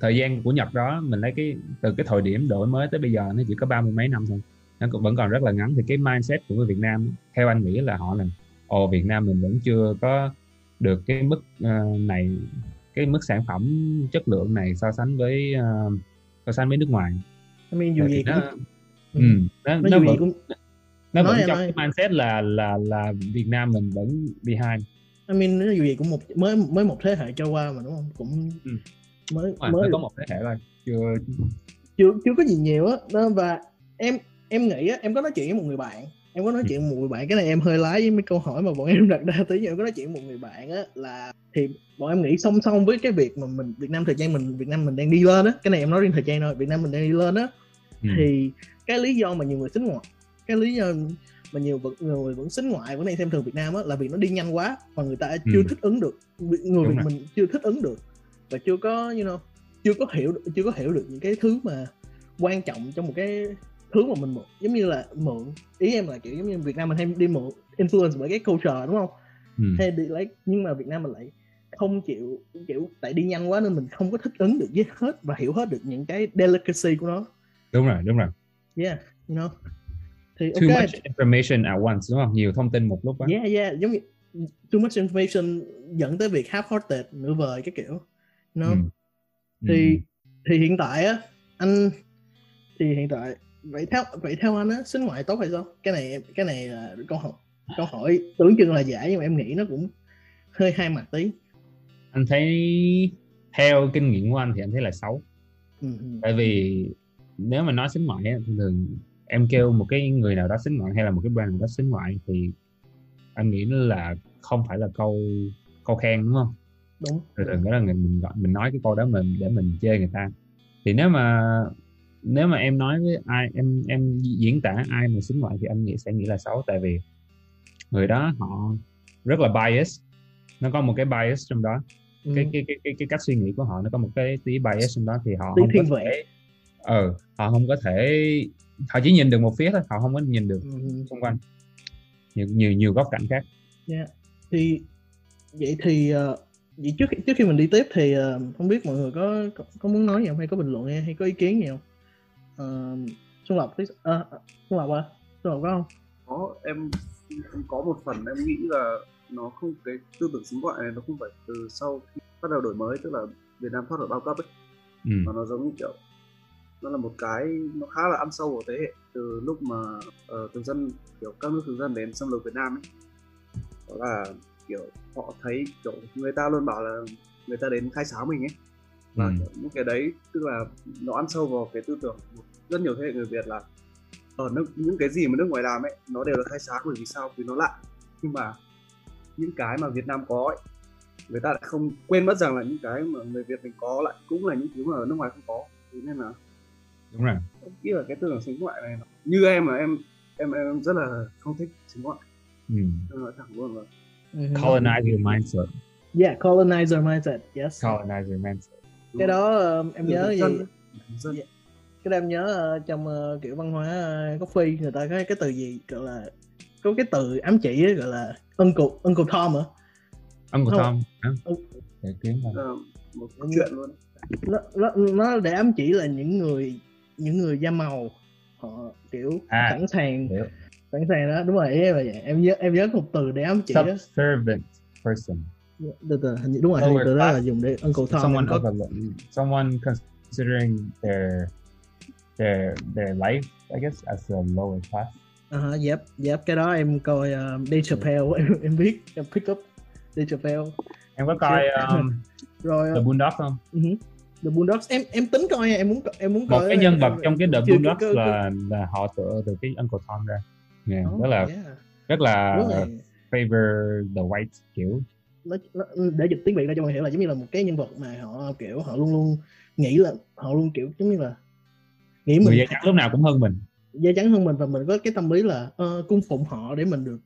[0.00, 3.00] thời gian của Nhật đó mình lấy cái từ cái thời điểm đổi mới tới
[3.00, 4.40] bây giờ nó chỉ có ba mươi mấy năm thôi.
[4.80, 5.74] Nó cũng vẫn còn rất là ngắn.
[5.76, 8.24] Thì cái mindset của người Việt Nam theo anh nghĩ là họ là
[8.66, 10.30] ồ Việt Nam mình vẫn chưa có
[10.80, 11.70] được cái mức ờ,
[12.00, 12.30] này
[12.94, 13.62] cái mức sản phẩm
[14.12, 15.90] chất lượng này so sánh với ờ,
[16.46, 17.12] so sánh với nước ngoài.
[17.72, 18.62] I mean, dù Tại gì nó cũng
[19.12, 19.20] ừ,
[19.64, 20.32] nó, nó nó dù gì vẫn cũng
[21.12, 24.84] nó nói vẫn trong nói cái mindset là là là Việt Nam mình vẫn behind.
[25.32, 27.82] I mean, nó dù gì cũng một mới mới một thế hệ trôi qua mà
[27.84, 28.10] đúng không?
[28.18, 28.70] Cũng Ừ.
[29.34, 30.54] mới mà mới có một thế hệ thôi.
[30.86, 31.14] Chưa
[31.96, 32.96] chưa chưa có gì nhiều á.
[33.34, 33.58] Và
[33.96, 34.18] em
[34.48, 36.80] em nghĩ á em có nói chuyện với một người bạn em có nói chuyện
[36.80, 38.86] với một người bạn cái này em hơi lái với mấy câu hỏi mà bọn
[38.86, 39.44] em đặt ra.
[39.48, 41.68] Tí em có nói chuyện một người bạn á là thì
[41.98, 44.56] bọn em nghĩ song song với cái việc mà mình Việt Nam thời gian mình
[44.56, 45.52] Việt Nam mình đang đi lên á.
[45.62, 47.46] Cái này em nói riêng thời gian thôi Việt Nam mình đang đi lên á.
[48.02, 48.08] Ừ.
[48.18, 48.50] thì
[48.86, 50.04] cái lý do mà nhiều người xính ngoại
[50.46, 50.84] cái lý do
[51.52, 53.96] mà nhiều vật- người vẫn xính ngoại vẫn đang xem thường Việt Nam á là
[53.96, 55.62] vì nó đi nhanh quá và người ta chưa Ừ.
[55.68, 56.18] thích ứng được.
[56.38, 57.98] Người Việt mình chưa thích ứng được
[58.50, 59.38] và chưa có you know
[59.84, 61.86] chưa có hiểu chưa có hiểu được những cái thứ mà
[62.38, 63.44] quan trọng trong một cái
[63.92, 66.76] thứ mà mình mượn giống như là mượn ý em là kiểu giống như Việt
[66.76, 69.10] Nam mình hay đi mượn influence bởi cái culture đúng không
[69.58, 69.64] Ừ.
[69.78, 71.30] hay đi lấy nhưng mà Việt Nam mình lại
[71.76, 74.84] không chịu kiểu tại đi nhanh quá nên mình không có thích ứng được với
[74.96, 77.26] hết và hiểu hết được những cái delicacy của nó
[77.72, 78.28] đúng rồi đúng rồi
[78.76, 79.48] yeah you know
[80.40, 83.26] thì too ok much information at once đúng không nhiều thông tin một lúc á
[83.30, 83.98] yeah yeah giống như
[84.72, 87.92] too much information dẫn tới việc half-hearted nửa vời cái kiểu
[88.54, 88.70] you know?
[88.70, 88.76] Ừ.
[89.68, 90.00] thì Ừ.
[90.50, 91.18] thì hiện tại á
[91.58, 91.90] anh
[92.80, 95.66] thì hiện tại vậy theo vậy theo anh á sinh ngoại tốt hay sao?
[95.82, 97.32] Cái này cái này là câu hỏi
[97.76, 99.88] câu hỏi tưởng chừng là giả nhưng mà em nghĩ nó cũng
[100.50, 101.30] hơi hai mặt tí.
[102.12, 103.12] Anh thấy
[103.56, 105.22] theo kinh nghiệm của anh thì anh thấy là xấu.
[105.80, 106.06] Ừ, ừ.
[106.22, 106.86] tại vì
[107.38, 108.86] nếu mà nói xính ngoại thường thường
[109.26, 111.60] em kêu một cái người nào đó xính ngoại hay là một cái brand nào
[111.60, 112.50] đó xính ngoại thì
[113.34, 115.20] anh nghĩ nó là không phải là câu
[115.84, 116.54] câu khen đúng không?
[117.00, 117.20] Đúng.
[117.36, 119.98] Thường thường đó là mình gọi mình nói cái câu đó mình để mình chơi
[119.98, 120.30] người ta.
[120.84, 121.42] Thì nếu mà
[122.22, 125.66] nếu mà em nói với ai em em diễn tả ai mà xính ngoại thì
[125.66, 126.62] anh nghĩ sẽ nghĩ là xấu.
[126.66, 126.98] Tại vì
[127.90, 128.74] người đó họ
[129.24, 130.00] rất là bias.
[130.60, 131.82] Nó có một cái bias trong đó.
[132.24, 132.32] Ừ.
[132.36, 134.58] cái, cái cái cái cái cách suy nghĩ của họ nó có một cái tí
[134.58, 136.22] bias trong đó thì họ Tí không có thiên thể vị.
[136.78, 138.22] ờ họ không có thể
[138.90, 141.04] họ chỉ nhìn được một phía thôi họ không có nhìn được Ừ, ừ.
[141.10, 141.38] xung quanh.
[142.34, 143.44] Nhiều nhiều nhiều góc cạnh khác.
[144.50, 144.80] Thì
[145.52, 146.36] vậy thì ờ,
[146.76, 149.64] vậy trước trước khi mình đi tiếp thì ờ, không biết mọi người có có,
[149.78, 150.38] có muốn nói gì không?
[150.38, 151.78] Hay có bình luận hay có ý kiến gì không
[152.60, 153.10] uh,
[153.48, 155.04] Xuân Lộc ờ, ờ, Xuân Lộc à?
[155.42, 155.84] Xuân Lộc có không
[156.26, 156.90] có em
[157.52, 158.98] em có một phần em nghĩ là
[159.30, 162.50] nó không cái tư tưởng xính ngoại này nó không phải từ sau khi bắt
[162.50, 163.20] đầu đổi mới tức là
[163.60, 164.46] Việt Nam thoát khỏi bao cấp ấy.
[165.04, 165.10] Ừ.
[165.26, 165.94] mà nó giống như kiểu
[166.82, 167.44] nó là một cái
[167.74, 169.76] nó khá là ăn sâu vào thế hệ từ lúc mà
[170.34, 172.82] uh, thực dân kiểu các nước thực dân đến xâm lược Việt Nam ấy.
[173.88, 174.24] Đó là
[174.68, 177.00] kiểu họ thấy kiểu người ta luôn bảo là
[177.46, 178.56] người ta đến khai sáng mình ấy.
[179.14, 179.46] Và Ừ.
[179.54, 180.64] những cái đấy tức là
[181.00, 183.60] nó ăn sâu vào cái tư tưởng của rất nhiều thế hệ người Việt là
[184.36, 186.82] ở nước những cái gì mà nước ngoài làm ấy nó đều là khai sáng
[186.86, 187.30] bởi vì sao?
[187.36, 187.78] Vì nó lạ.
[188.22, 188.52] Nhưng mà
[189.36, 190.56] những cái mà Việt Nam có ấy
[191.28, 194.02] người ta lại không quên mất rằng là những cái mà người Việt mình có
[194.04, 195.64] lại cũng là những thứ mà ở nước ngoài không có.
[195.92, 196.32] Thế nên là
[197.12, 197.36] đúng rồi.
[197.82, 199.98] nghĩ là cái tư tưởng xính ngoại này như em là em
[200.36, 202.18] em em rất là không thích xính ngoại.
[202.68, 202.74] Ừ.
[203.14, 203.82] nói thẳng luôn là
[204.32, 204.40] Ừ.
[204.62, 205.66] colonizer mindset.
[206.20, 207.84] Yeah colonizer mindset yes.
[207.84, 208.78] Colonizer mindset.
[209.18, 210.40] Cái đó ờ, em nhớ gì?
[211.18, 211.36] Dân
[212.04, 213.88] cái em nhớ ờ, trong ờ, kiểu văn hóa
[214.34, 216.24] uh, gốc phi người ta có cái từ gì gọi là
[216.82, 219.60] có cái từ ám chỉ ấy, gọi là uncle uncle Tom hả
[220.52, 220.78] Uncle Không.
[220.78, 221.30] Tom hả?
[221.44, 221.54] Ừ.
[222.02, 222.42] để kiếm.
[222.54, 222.76] Ờ,
[223.14, 223.90] một chuyện luôn
[224.42, 226.80] nó, nó, nó để ám chỉ là những người
[227.16, 228.10] những người da màu
[228.56, 230.44] họ kiểu À, sẵn sàng hiểu.
[230.92, 233.42] sẵn sàng đó đúng rồi em là vậy em nhớ em nhớ một từ để
[233.42, 234.62] ám chỉ đó subservient
[235.04, 235.36] person
[236.10, 238.62] từ từ hình như đúng rồi từ đó là dùng để uncle Tom someone em
[238.62, 238.72] có
[239.30, 241.48] someone considering their
[242.40, 243.42] their their life
[243.74, 245.08] I guess as a lower class.
[245.54, 249.50] Uh, yep yep cái đó em coi uh, Dave Chappelle em, em biết em pick
[249.50, 249.58] up
[250.14, 250.64] Dave Chappelle
[251.14, 252.12] em có coi um,
[252.62, 253.56] rồi The uh, Boondocks không?
[253.72, 253.96] uh-huh.
[254.42, 257.16] The Boondocks em em tính coi em muốn em muốn một coi cái nhân vật
[257.22, 257.60] trong cái The
[258.00, 260.38] chưa- là là họ tựa từ cái Uncle Tom ra.
[260.90, 261.60] Yeah, Oh, rất là yeah.
[262.08, 262.98] rất là rồi.
[263.30, 265.00] favor the white kiểu.
[265.44, 265.84] Nó, nó,
[266.16, 267.64] để dịch tiếng việt ra cho mọi người hiểu là giống như là một cái
[267.64, 269.36] nhân vật mà họ kiểu họ luôn luôn
[269.76, 271.34] nghĩ là họ luôn kiểu giống như là
[272.30, 273.58] nghĩ người mình da trắng lúc nào cũng hơn mình
[273.92, 276.74] da trắng hơn mình và mình có cái tâm lý là ờ, cung phụng họ
[276.74, 277.20] để mình được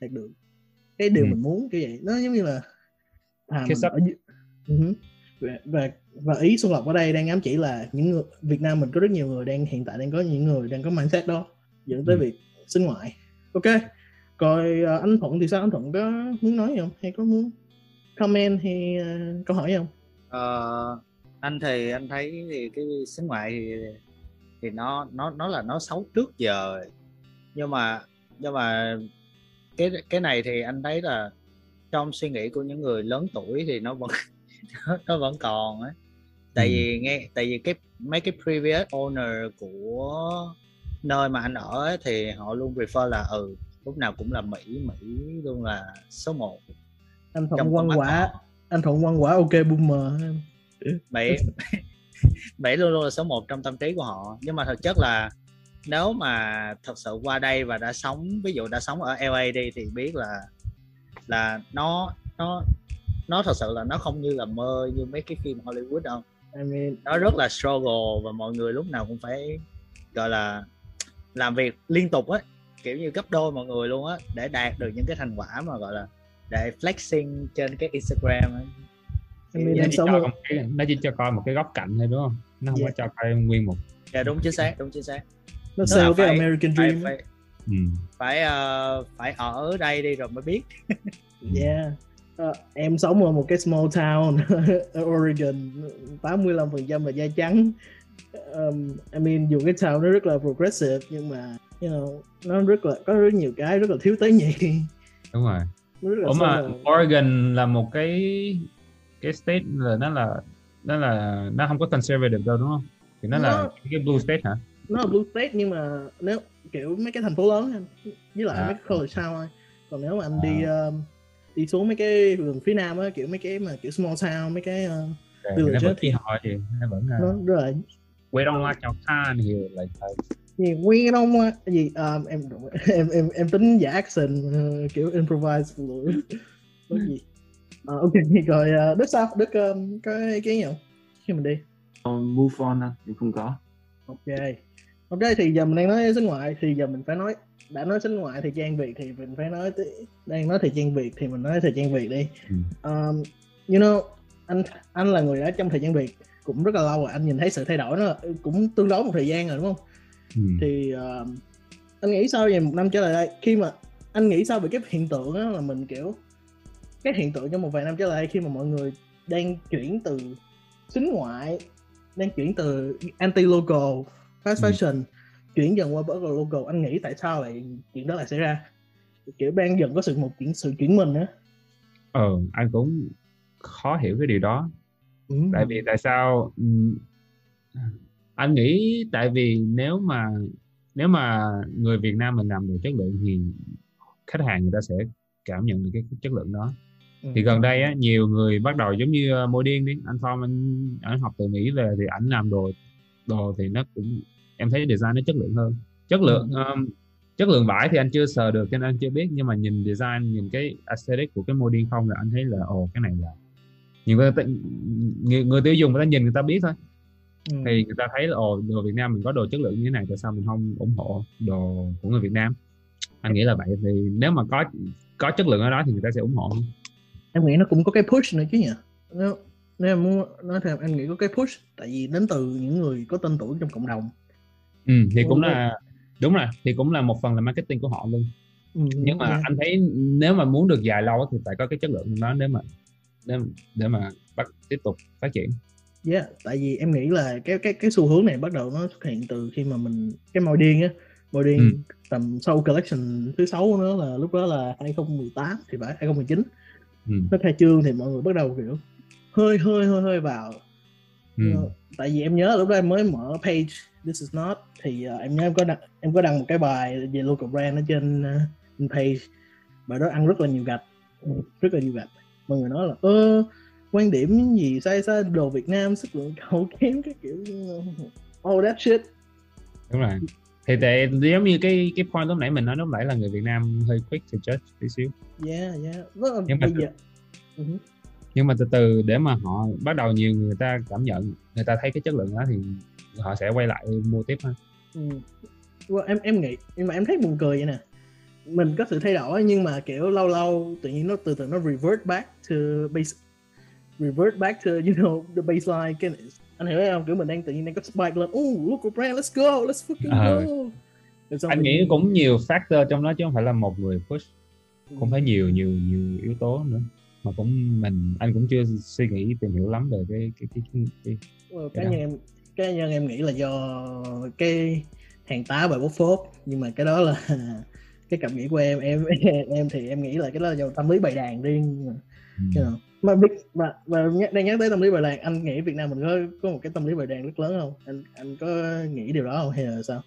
[0.00, 0.30] đạt được
[0.98, 1.28] cái điều Ừ.
[1.30, 2.60] mình muốn kiểu vậy nó giống như là
[3.48, 3.92] à, mình up.
[3.92, 3.98] ở
[4.68, 4.94] hứ.
[5.64, 8.80] và, và ý Xuân Lộc ở đây đang ám chỉ là những người Việt Nam
[8.80, 11.26] mình có rất nhiều người đang hiện tại đang có những người đang có mindset
[11.26, 11.46] đó
[11.86, 12.20] dẫn tới Ừ.
[12.20, 12.34] việc
[12.66, 13.16] sinh ngoại
[13.52, 13.64] ok
[14.38, 17.24] rồi ờ, anh Thuận thì sao anh Thuận có muốn nói gì không hay có
[17.24, 17.50] muốn
[18.16, 19.06] comment hay ờ,
[19.46, 19.86] câu hỏi gì không
[20.28, 20.98] Ờ,
[21.40, 23.72] anh thì anh thấy thì cái xính ngoại thì
[24.62, 26.80] thì nó nó nó là nó xấu trước giờ.
[27.54, 28.00] Nhưng mà
[28.38, 28.96] nhưng mà
[29.76, 31.30] cái cái này thì anh thấy là
[31.92, 34.10] trong suy nghĩ của những người lớn tuổi thì nó vẫn
[35.06, 35.92] nó vẫn còn ấy
[36.54, 36.70] tại Ừ.
[36.70, 40.54] vì nghe tại vì cái mấy cái previous owner của
[41.02, 44.40] nơi mà anh ở ấy, thì họ luôn refer là ừ lúc nào cũng là
[44.40, 46.60] Mỹ Mỹ luôn là số 1
[47.32, 48.44] anh Thuận quan quả họ.
[48.68, 50.22] anh Thuận quan quả ok boomer.
[51.10, 51.30] Mỹ
[52.58, 54.98] Mỹ luôn luôn là số 1 trong tâm trí của họ nhưng mà thực chất
[54.98, 55.30] là
[55.86, 59.44] nếu mà thật sự qua đây và đã sống ví dụ đã sống ở LA
[59.54, 60.40] đi thì biết là
[61.26, 62.62] là nó nó
[63.28, 66.22] nó thật sự là nó không như là mơ như mấy cái phim Hollywood đâu
[66.56, 69.58] I mean, nó rất là struggle và mọi người lúc nào cũng phải
[70.14, 70.64] gọi là
[71.34, 72.40] làm việc liên tục á
[72.82, 75.60] kiểu như gấp đôi mọi người luôn á để đạt được những cái thành quả
[75.66, 76.06] mà gọi là
[76.50, 78.64] để flexing trên cái Instagram ấy.
[79.54, 81.54] I mean, nó em chỉ, sống cho một cái, nó chỉ cho coi một cái
[81.54, 82.36] góc cạnh thôi đúng không?
[82.60, 82.94] Nó không Yeah.
[82.96, 83.74] có cho coi nguyên một
[84.12, 85.20] dạ đúng chính xác đúng chính xác.
[85.76, 87.22] Nó sell cái phải- American phải Dream phải
[87.66, 87.72] ừ.
[88.18, 90.60] phải, ờ, phải ở đây đi rồi mới biết.
[91.56, 91.86] Yeah.
[92.38, 94.38] Ờ, em sống ở một cái small town
[94.92, 95.70] ở Oregon
[96.22, 97.72] 85% là da trắng.
[98.52, 102.60] Um, I mean dù cái town nó rất là progressive nhưng mà you know, nó
[102.60, 104.54] rất là có rất nhiều cái rất là thiếu tế nhị.
[105.34, 105.58] Đúng rồi.
[106.02, 108.20] Nó rất là Ủa mà Oregon là một cái
[109.20, 110.34] cái state là nó là
[110.84, 112.86] nó là nó không có conservative đâu đúng không?
[113.22, 114.56] Thì nó là Nó- cái blue state hả?
[114.88, 116.38] Nó là blue state nhưng mà nếu
[116.72, 117.84] kiểu mấy cái thành phố lớn
[118.34, 118.66] với lại À.
[118.66, 119.46] mấy cái college town thôi.
[119.90, 121.02] Còn nếu mà anh đi um,
[121.56, 124.52] đi xuống mấy cái vùng phía nam á kiểu mấy cái mà kiểu small town
[124.52, 124.92] mấy cái uh,
[125.56, 126.50] Rồi, nó vẫn thì- họ thì
[126.80, 127.72] nó vẫn là nó rất là
[128.32, 130.22] we don't like your kind here like like
[130.56, 132.40] gì nguyên đâu mà gì um, em
[132.92, 135.74] em em em tính giả accent uh, kiểu improvise.
[136.88, 137.20] Luôn gì
[137.88, 138.12] Ờ, ok
[138.46, 139.28] rồi uh, đức sao?
[139.36, 140.74] Đức um, có ý kiến gì không?
[141.24, 141.58] Khi mình đi.
[142.02, 143.54] Ờ, move on anh em không có.
[144.06, 144.36] Ok.
[145.08, 147.34] Ok thì giờ mình đang nói xuất ngoại thì giờ mình phải nói
[147.70, 150.70] đã nói xuất ngoại thời trang việt thì mình phải nói tới đang nói thời
[150.70, 152.28] trang việt thì mình nói thời trang việt đi.
[152.48, 152.56] Ừ.
[152.82, 153.22] um,
[153.68, 154.02] you know
[154.46, 157.26] anh anh là người đã trong thời trang việt cũng rất là lâu rồi anh
[157.26, 159.86] nhìn thấy sự thay đổi nó cũng tương đối một thời gian rồi đúng không?
[160.36, 160.42] Ừ.
[160.60, 161.28] thì uh,
[162.00, 163.28] anh nghĩ sao về một năm trở lại đây?
[163.42, 163.72] Khi mà
[164.12, 166.14] anh nghĩ sao về cái hiện tượng đó là mình kiểu
[167.04, 168.92] cái hiện tượng trong một vài năm trở lại khi mà mọi người
[169.26, 170.18] đang chuyển từ
[170.88, 171.58] xính ngoại
[172.16, 174.02] đang chuyển từ anti local
[174.44, 174.70] fast Ừ.
[174.70, 175.02] fashion
[175.54, 176.60] chuyển dần qua bất local.
[176.66, 178.70] Anh nghĩ tại sao lại chuyện đó lại xảy ra?
[179.38, 181.26] Kiểu đang dần có sự một chuyện sự chuyển mình á.
[182.12, 183.08] Ờ anh cũng
[183.58, 184.70] khó hiểu cái điều đó.
[185.28, 185.36] Ừ.
[185.52, 186.98] tại vì tại sao ừm,
[188.34, 190.24] anh nghĩ tại vì nếu mà
[190.94, 191.42] nếu mà
[191.76, 193.40] người Việt Nam mình làm được chất lượng thì
[194.26, 194.94] khách hàng người ta sẽ
[195.44, 196.72] cảm nhận được cái chất lượng đó
[197.22, 197.28] Ừ.
[197.34, 200.18] thì gần đây á nhiều người bắt đầu giống như uh, môi điên đi anh
[200.22, 202.70] Phong anh anh học từ Mỹ về thì ảnh làm đồ
[203.26, 204.20] đồ thì nó cũng
[204.56, 205.76] em thấy design nó chất lượng hơn.
[206.08, 206.88] Chất lượng um,
[207.36, 209.54] chất lượng vải thì anh chưa sờ được cho nên anh chưa biết nhưng mà
[209.54, 212.90] nhìn design nhìn cái aesthetic của cái môi điên không là anh thấy là ồ
[212.94, 213.28] cái này là
[214.06, 214.32] nhiều người,
[215.22, 216.72] người, người tiêu dùng người ta nhìn người ta biết thôi.
[217.52, 217.56] Ừ.
[217.66, 219.84] thì người ta thấy là ồ đồ Việt Nam mình có đồ chất lượng như
[219.84, 222.54] thế này tại sao mình không ủng hộ đồ của người Việt Nam?
[223.20, 224.64] Anh nghĩ là vậy thì nếu mà có
[225.18, 226.50] có chất lượng ở đó thì người ta sẽ ủng hộ
[227.32, 228.70] em nghĩ nó cũng có cái push nữa chứ nhỉ?
[229.14, 229.36] Nếu
[229.78, 232.80] nếu em muốn nói thêm em nghĩ có cái push tại vì đến từ những
[232.80, 234.10] người có tên tuổi trong cộng đồng.
[234.86, 235.74] Ừ, thì cũng là
[236.20, 238.24] đúng rồi thì cũng là một phần là marketing của họ luôn.
[238.74, 239.40] Ừ, nhưng mà yeah.
[239.44, 242.34] anh thấy nếu mà muốn được dài lâu thì phải có cái chất lượng đó
[242.34, 242.60] nếu mà
[243.26, 243.36] để,
[243.74, 245.50] để mà bắt tiếp tục phát triển.
[246.06, 248.88] Yeah, tại vì em nghĩ là cái cái cái xu hướng này bắt đầu nó
[248.88, 250.88] xuất hiện từ khi mà mình cái màu điên á,
[251.32, 251.94] màu điên Ừ.
[252.10, 256.42] tầm sau collection thứ sáu của nó là lúc đó là 2018 thì phải 2019
[257.08, 257.14] ừ.
[257.30, 258.78] nó khai trương thì mọi người bắt đầu kiểu
[259.32, 260.52] hơi hơi hơi hơi vào.
[261.36, 261.44] Ừ.
[261.54, 263.66] Ờ, tại vì em nhớ lúc đó em mới mở page
[264.04, 266.58] this is not thì ờ, em nhớ em có đăng em có đăng một cái
[266.58, 268.24] bài về local brand ở trên,
[268.78, 269.18] trên page.
[269.86, 270.82] Bài đó ăn rất là nhiều gạch.
[271.20, 272.08] Ừ, rất là nhiều gạch.
[272.48, 273.44] Mọi người nói là ơ
[273.92, 277.36] quan điểm gì sai sai đồ Việt Nam sức lượng cao kém cái kiểu.
[278.42, 279.00] All that shit.
[279.90, 280.10] Đúng rồi
[280.68, 283.30] thì tại giống như cái cái point lúc nãy mình nói lúc nãy là người
[283.30, 285.10] Việt Nam hơi quick to judge tí xíu
[285.46, 286.88] yeah yeah rất là Nhưng mà bây giờ
[287.56, 287.64] hứ.
[288.34, 291.64] nhưng mà từ từ để mà họ bắt đầu nhiều người ta cảm nhận người
[291.64, 292.56] ta thấy cái chất lượng đó thì
[293.18, 294.50] họ sẽ quay lại mua tiếp ha
[294.94, 295.00] Ừ.
[295.88, 297.78] Well, em em nghĩ nhưng mà em thấy buồn cười vậy nè
[298.46, 301.46] mình có sự thay đổi nhưng mà kiểu lâu lâu tự nhiên nó từ từ
[301.46, 302.56] nó revert back to
[302.92, 303.16] base
[303.98, 306.10] revert back to you know the baseline cái
[306.58, 307.04] anh hiểu không?
[307.06, 308.30] Kiểu mình đang tự nhiên đang có spike lên.
[308.32, 310.44] Oh local brand let's go let's fucking Ờ.
[310.46, 310.52] go.
[311.48, 314.26] Anh tự nghĩ cũng nhiều factor trong đó chứ không phải là một người push.
[315.00, 316.80] Cũng phải nhiều nhiều nhiều yếu tố nữa.
[317.24, 320.62] Mà cũng mình anh cũng chưa suy nghĩ tìm hiểu lắm về cái cái cái,
[320.72, 321.16] cái, cái
[321.50, 322.10] Cái cá nhân em
[322.56, 323.86] cá nhân em nghĩ là do
[324.38, 324.82] cái
[325.24, 326.18] hàng tá bài bốc phốt.
[326.46, 327.16] Nhưng mà cái đó là
[328.10, 328.80] cái cảm nghĩ của em.
[328.80, 329.04] Em
[329.50, 331.94] em thì em nghĩ là cái đó là do tâm lý bày đàn riêng
[332.38, 332.78] know.
[333.02, 335.74] mà biết mà mà nhắc, đang nhắc tới tâm lý bày đàn anh nghĩ Việt
[335.74, 337.72] Nam mình có có một cái tâm lý bày đàn rất lớn không?
[337.86, 338.46] Anh anh có
[338.90, 340.02] nghĩ điều đó không hay là sao?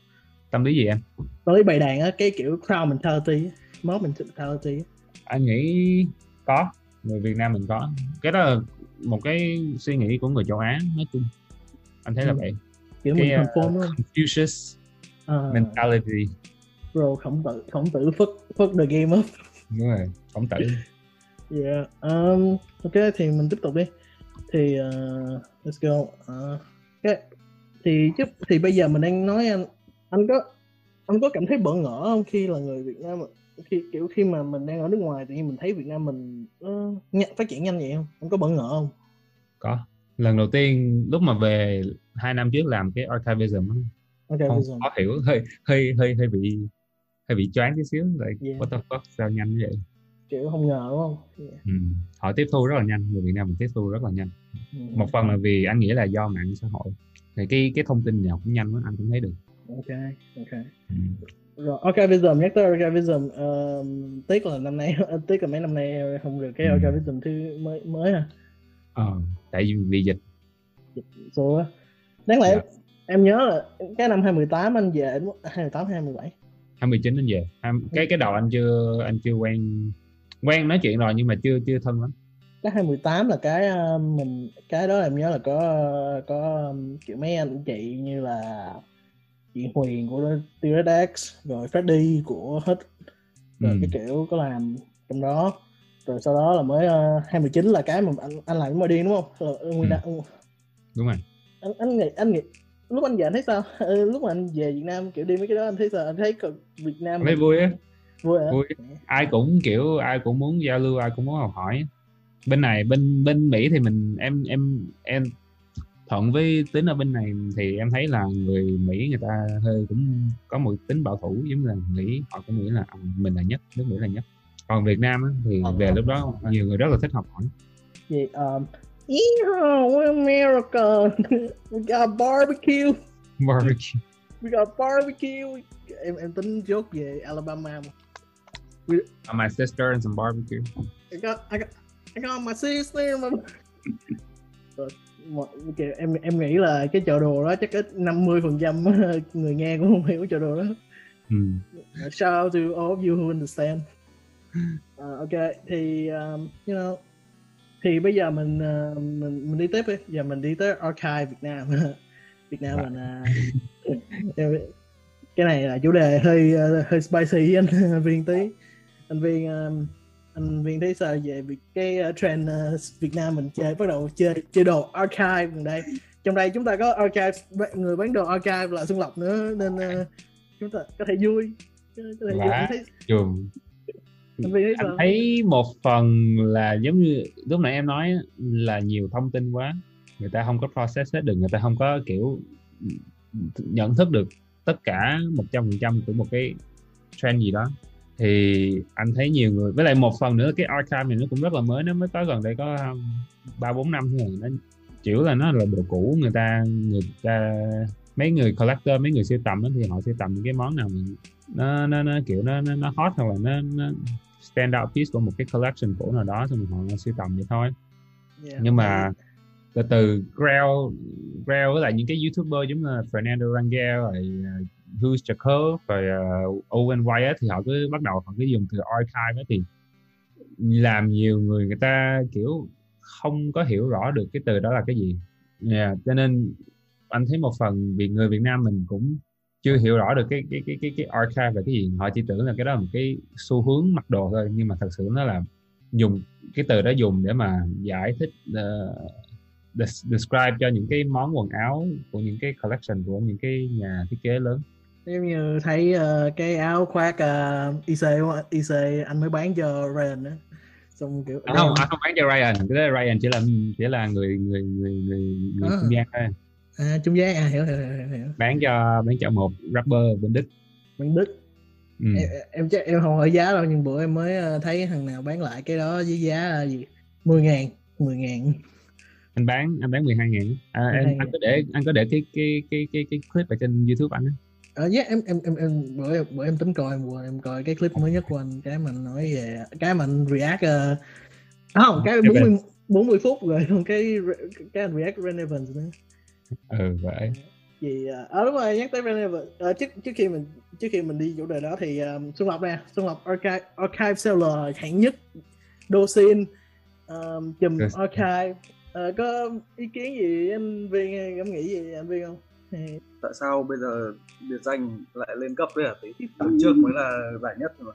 [0.51, 0.99] Tâm lý gì em?
[1.45, 3.49] Tâm lý bày đàn á cái kiểu crowd mentality
[3.83, 4.83] mob mentality
[5.25, 6.05] anh nghĩ
[6.45, 6.71] có
[7.03, 7.91] người Việt Nam mình có.
[8.21, 8.55] Cái đó là
[9.03, 11.23] một cái suy nghĩ của người châu Á nói chung.
[12.03, 12.37] Anh thấy là Ừ.
[12.37, 12.55] vậy.
[13.03, 13.95] Kiểu cái mình uh, conform đúng không?
[14.13, 14.77] Confucius
[15.25, 16.27] Ờ, mentality.
[16.93, 19.25] Bro khổng tử khổng tử fuck fuck the game up
[19.69, 20.57] đúng rồi khổng tử
[21.53, 21.89] Yeah.
[22.01, 23.83] Um, ok thì mình tiếp tục đi.
[24.51, 25.97] Thì uh, let's go.
[25.99, 26.61] Uh,
[27.03, 27.21] okay.
[27.83, 29.65] Thì chứ thì bây giờ mình đang nói anh
[30.09, 30.43] anh có
[31.05, 33.19] anh có cảm thấy bỡ ngỡ không khi là người Việt Nam
[33.65, 36.05] khi kiểu khi mà mình đang ở nước ngoài tự nhiên mình thấy Việt Nam
[36.05, 38.05] mình nó nhanh, phát triển nhanh vậy không?
[38.21, 38.89] Anh có bỡ ngỡ không?
[39.59, 39.79] có
[40.17, 41.81] lần đầu tiên lúc mà về
[42.15, 43.75] hai năm trước làm cái archivism á,
[44.27, 46.59] Ok không khó hiểu hơi hơi hơi hơi bị
[47.29, 48.61] hơi bị choáng tí xíu like Yeah.
[48.61, 49.79] what the fuck sao nhanh như vậy
[50.31, 51.17] kiểu không ngờ đúng không?
[51.37, 51.65] Yeah.
[51.65, 51.71] ừ.
[52.19, 54.29] họ tiếp thu rất là nhanh người Việt Nam mình tiếp thu rất là nhanh
[54.73, 54.79] Ừ.
[54.95, 56.93] một phần là vì anh nghĩ là do mạng xã hội
[57.35, 59.33] thì cái cái thông tin nào cũng nhanh quá anh cũng thấy được
[59.69, 59.97] Ok
[60.37, 60.59] ok.
[60.89, 60.95] ừ.
[61.57, 64.95] Rồi archivism nhắc tới archivism um, tiếc là năm nay
[65.27, 66.73] tiếc là mấy năm nay không được cái Ừ.
[66.73, 68.25] archivism thứ mới mới ha.
[68.93, 70.17] ờ, tại vì vì dịch
[71.31, 71.65] số á
[72.25, 72.61] đáng lẽ Dạ.
[73.07, 73.65] em nhớ là
[73.97, 76.31] cái năm 2018 anh về 2018 hay 2017
[76.79, 77.49] 2019 đến về
[77.91, 79.91] cái cái đầu anh chưa anh chưa quen
[80.41, 82.11] quen nói chuyện rồi nhưng mà chưa chưa thân lắm.
[82.63, 85.61] Cái 2018 là cái ờ, mình cái đó em nhớ là có
[86.27, 86.73] có
[87.05, 88.73] kiểu mấy anh chị như là
[89.53, 90.21] chị Huyền của
[90.61, 91.07] T-Rex
[91.43, 92.75] rồi Freddy của hết
[93.59, 93.77] rồi Ừ.
[93.81, 94.75] cái kiểu có làm
[95.09, 95.53] trong đó.
[96.05, 98.87] Rồi sau đó là mới uh, 2019 là cái mà anh anh làm cái môi
[98.87, 99.31] điên đúng không?
[99.39, 99.95] Là nguyên Ừ.
[99.95, 100.01] đa-
[100.97, 101.15] đúng rồi.
[101.59, 102.41] Anh anh nghĩ anh nghĩ
[102.89, 103.63] lúc anh về anh thấy sao?
[103.79, 106.05] Ừ, lúc mà anh về Việt Nam kiểu đi mấy cái đó anh thấy sao?
[106.05, 106.33] Anh thấy
[106.77, 107.71] Việt Nam thấy vui á
[108.21, 108.65] vui vui
[109.05, 111.83] ai cũng kiểu ai cũng muốn giao lưu ai cũng muốn học hỏi
[112.47, 115.23] bên này bên bên Mỹ thì mình em em em
[116.09, 119.85] thuận với tính ở bên này thì em thấy là người Mỹ người ta hơi
[119.89, 123.35] cũng có một tính bảo thủ giống là nghĩ họ cũng nghĩ là à, mình
[123.35, 124.23] là nhất nước Mỹ là nhất
[124.67, 126.51] còn Việt Nam á, thì Ờ, về ờ, lúc đó ờ.
[126.51, 127.43] nhiều người rất là thích học hỏi
[128.09, 128.65] gì um,
[129.07, 131.11] Yeehaw, we're America.
[131.71, 132.93] We got barbecue.
[133.39, 133.99] barbecue
[134.41, 135.61] We got barbecue.
[136.03, 137.81] Em em tính chốt về Alabama.
[137.85, 137.91] mà.
[139.33, 140.61] My sister and some barbecue
[141.11, 141.67] I got I got
[142.15, 143.17] I got my sister.
[143.19, 143.29] My...
[145.27, 148.83] Mọi- kiểu em em nghĩ là cái chợ đồ đó chắc ít 50 phần trăm
[149.33, 150.63] người nghe cũng không hiểu chợ đồ đó.
[151.29, 151.37] ừ.
[152.11, 153.81] Shout out to all of you who understand.
[154.97, 156.95] Ờ, ok thì um, you know
[157.83, 161.25] thì bây giờ mình uh, mình mình đi tiếp đi giờ mình đi tới archive
[161.25, 161.67] Việt Nam
[162.49, 162.93] Việt Nam mình
[164.31, 164.57] uh,
[165.35, 168.49] cái này là chủ đề hơi uh, hơi spicy anh viên tí
[169.11, 169.87] anh viên um,
[170.33, 173.85] anh viên thấy sao về việc cái uh, trend uh, Việt Nam mình chơi bắt
[173.89, 175.81] đầu chơi chơi đồ archive gần đây
[176.23, 177.31] trong đây chúng ta có archive
[177.75, 180.07] người bán đồ archive là Xuân Lộc nữa nên uh,
[180.59, 181.51] chúng ta có thể vui
[181.95, 182.47] có thể vui.
[182.49, 182.51] Dạ.
[182.51, 182.83] Anh thấy,
[184.37, 189.09] anh thấy anh thấy một phần là giống như lúc nãy em nói là nhiều
[189.11, 189.73] thông tin quá
[190.19, 192.39] người ta không có process hết được người ta không có kiểu
[193.57, 194.29] nhận thức được
[194.65, 196.53] tất cả một trăm phần trăm của một cái
[197.15, 197.65] trend gì đó
[198.21, 201.41] thì anh thấy nhiều người với lại một phần nữa cái archive này nó cũng
[201.41, 203.03] rất là mới nó mới có gần đây có um,
[203.59, 204.47] ba bốn năm thôi nó
[205.03, 207.61] kiểu là nó là đồ cũ người ta người ta
[208.15, 210.75] mấy người collector mấy người sưu tầm á thì họ sưu tầm những cái món
[210.75, 210.99] nào mà
[211.55, 213.91] nó nó, nó kiểu nó, nó nó hot hoặc là nó, nó
[214.41, 217.35] stand out piece của một cái collection cũ nào đó xong rồi họ sưu tầm
[217.35, 217.71] vậy thôi
[218.45, 218.61] Yeah.
[218.63, 219.11] nhưng mà
[219.73, 220.95] từ từ Grell
[221.45, 224.43] Grell với lại những cái youtuber giống như là Fernando Rangel rồi
[224.95, 226.03] uh, Who's Jacob rồi
[226.47, 229.63] uh, Owen Wyatt thì họ cứ bắt đầu họ cứ dùng từ archive đó thì
[230.57, 232.67] làm nhiều người người ta kiểu
[232.99, 235.15] không có hiểu rõ được cái từ đó là cái gì.
[235.71, 236.53] Yeah, cho nên
[237.09, 239.17] anh thấy một phần vì người Việt Nam mình cũng
[239.61, 241.91] chưa hiểu rõ được cái cái cái cái cái archive là cái gì.
[241.99, 244.67] Họ chỉ tưởng là cái đó là một cái xu hướng mặc đồ thôi nhưng
[244.67, 245.43] mà thật sự nó là
[245.91, 246.21] dùng
[246.55, 249.11] cái từ đó dùng để mà giải thích uh,
[250.03, 254.03] describe cho những cái món quần áo của những cái collection của những cái nhà
[254.09, 254.61] thiết kế lớn.
[255.05, 257.99] Giống như thấy ờ, cái áo khoác uh, IC?
[258.49, 258.69] IC
[259.05, 260.31] anh mới bán cho Ryan á.
[260.89, 263.41] Xong kiểu à, không anh không bán cho Ryan cái đó Ryan chỉ là
[263.77, 265.19] chỉ là người người người người
[265.55, 265.77] người À.
[265.81, 266.27] trung gian thôi
[266.77, 268.25] à, trung gian à hiểu hiểu hiểu, hiểu.
[268.37, 270.45] bán cho bán cho một rapper bên Đức
[270.97, 271.25] Bán Đức.
[271.99, 272.05] ừ.
[272.17, 275.05] Em, em chắc em không hỏi giá đâu nhưng bữa em mới ờ, thấy thằng
[275.05, 276.85] nào bán lại cái đó với giá là gì
[277.25, 277.67] 10 ngàn
[277.99, 278.53] 10 ngàn
[279.33, 281.19] anh bán anh bán 12 ngàn à, em, 12.000.
[281.19, 284.17] anh có để anh có để cái cái cái cái cái clip ở trên YouTube
[284.17, 284.31] anh á
[284.81, 287.63] Ờ yeah, em em em em bữa em, bữa em tính coi bữa em coi
[287.63, 290.97] cái clip mới nhất của anh cái mình nói về cái mình react uh,
[291.73, 292.43] à, không cái Relevant.
[292.43, 294.17] 40 40 phút rồi còn cái
[294.73, 295.89] cái anh react relevance nữa.
[296.69, 297.31] Ừ vậy.
[297.81, 300.45] Gì à à, đúng rồi nhắc tới relevant à, trước trước khi mình
[300.79, 303.59] trước khi mình đi chủ đề đó thì um, Xuân Lộc nè Xuân Lộc archive
[303.75, 305.15] archive seller hạng nhất
[305.89, 306.45] Dosin
[307.07, 308.53] um, chùm archive.
[308.93, 312.37] Ờ, có ý kiến gì anh viên cảm nghĩ gì anh viên không
[313.21, 314.13] tại sao bây giờ
[314.49, 315.93] biệt danh lại lên cấp đấy hả?
[316.01, 317.91] Tí lần trước mới là giải nhất mà.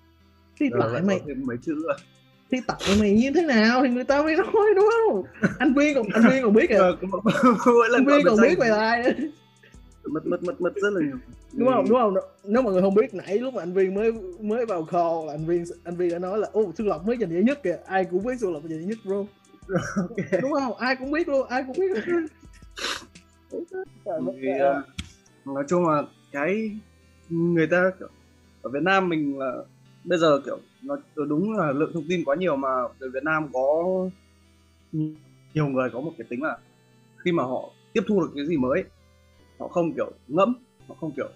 [0.60, 1.20] Thì giờ lại mày.
[1.26, 1.96] thêm mấy chữ nữa.
[2.50, 5.22] Thì tại mày như thế nào thì người ta mới nói đúng không?
[5.58, 6.70] Anh viên còn anh viên còn biết
[7.88, 9.14] lần anh gọi còn biết mày là ai.
[10.02, 11.16] nữa mất mất mất mất rất là nhiều.
[11.52, 11.84] Đúng không?
[11.88, 12.14] Đúng không?
[12.44, 15.32] Nếu mọi người không biết nãy lúc mà anh viên mới mới vào call là
[15.32, 17.78] anh viên anh viên đã nói là ô xuân lộc mới giành giải nhất kìa.
[17.86, 19.24] Ai cũng biết xuân lộc giành giải nhất bro.
[19.96, 20.42] Ok.
[20.42, 20.76] đúng không?
[20.76, 22.02] Ai cũng biết luôn ai cũng biết
[23.72, 24.58] ơi.
[24.58, 24.82] ờ,
[25.44, 26.70] nói chung là cái
[27.28, 28.08] người ta kiểu,
[28.62, 29.52] ở Việt Nam mình là
[30.04, 32.68] bây giờ kiểu nó đúng là lượng thông tin quá nhiều mà
[33.00, 33.84] ở Việt Nam có
[35.54, 36.58] nhiều người có một cái tính là
[37.24, 38.84] khi mà họ tiếp thu được cái gì mới
[39.58, 40.54] họ không kiểu ngẫm
[40.88, 41.28] họ không kiểu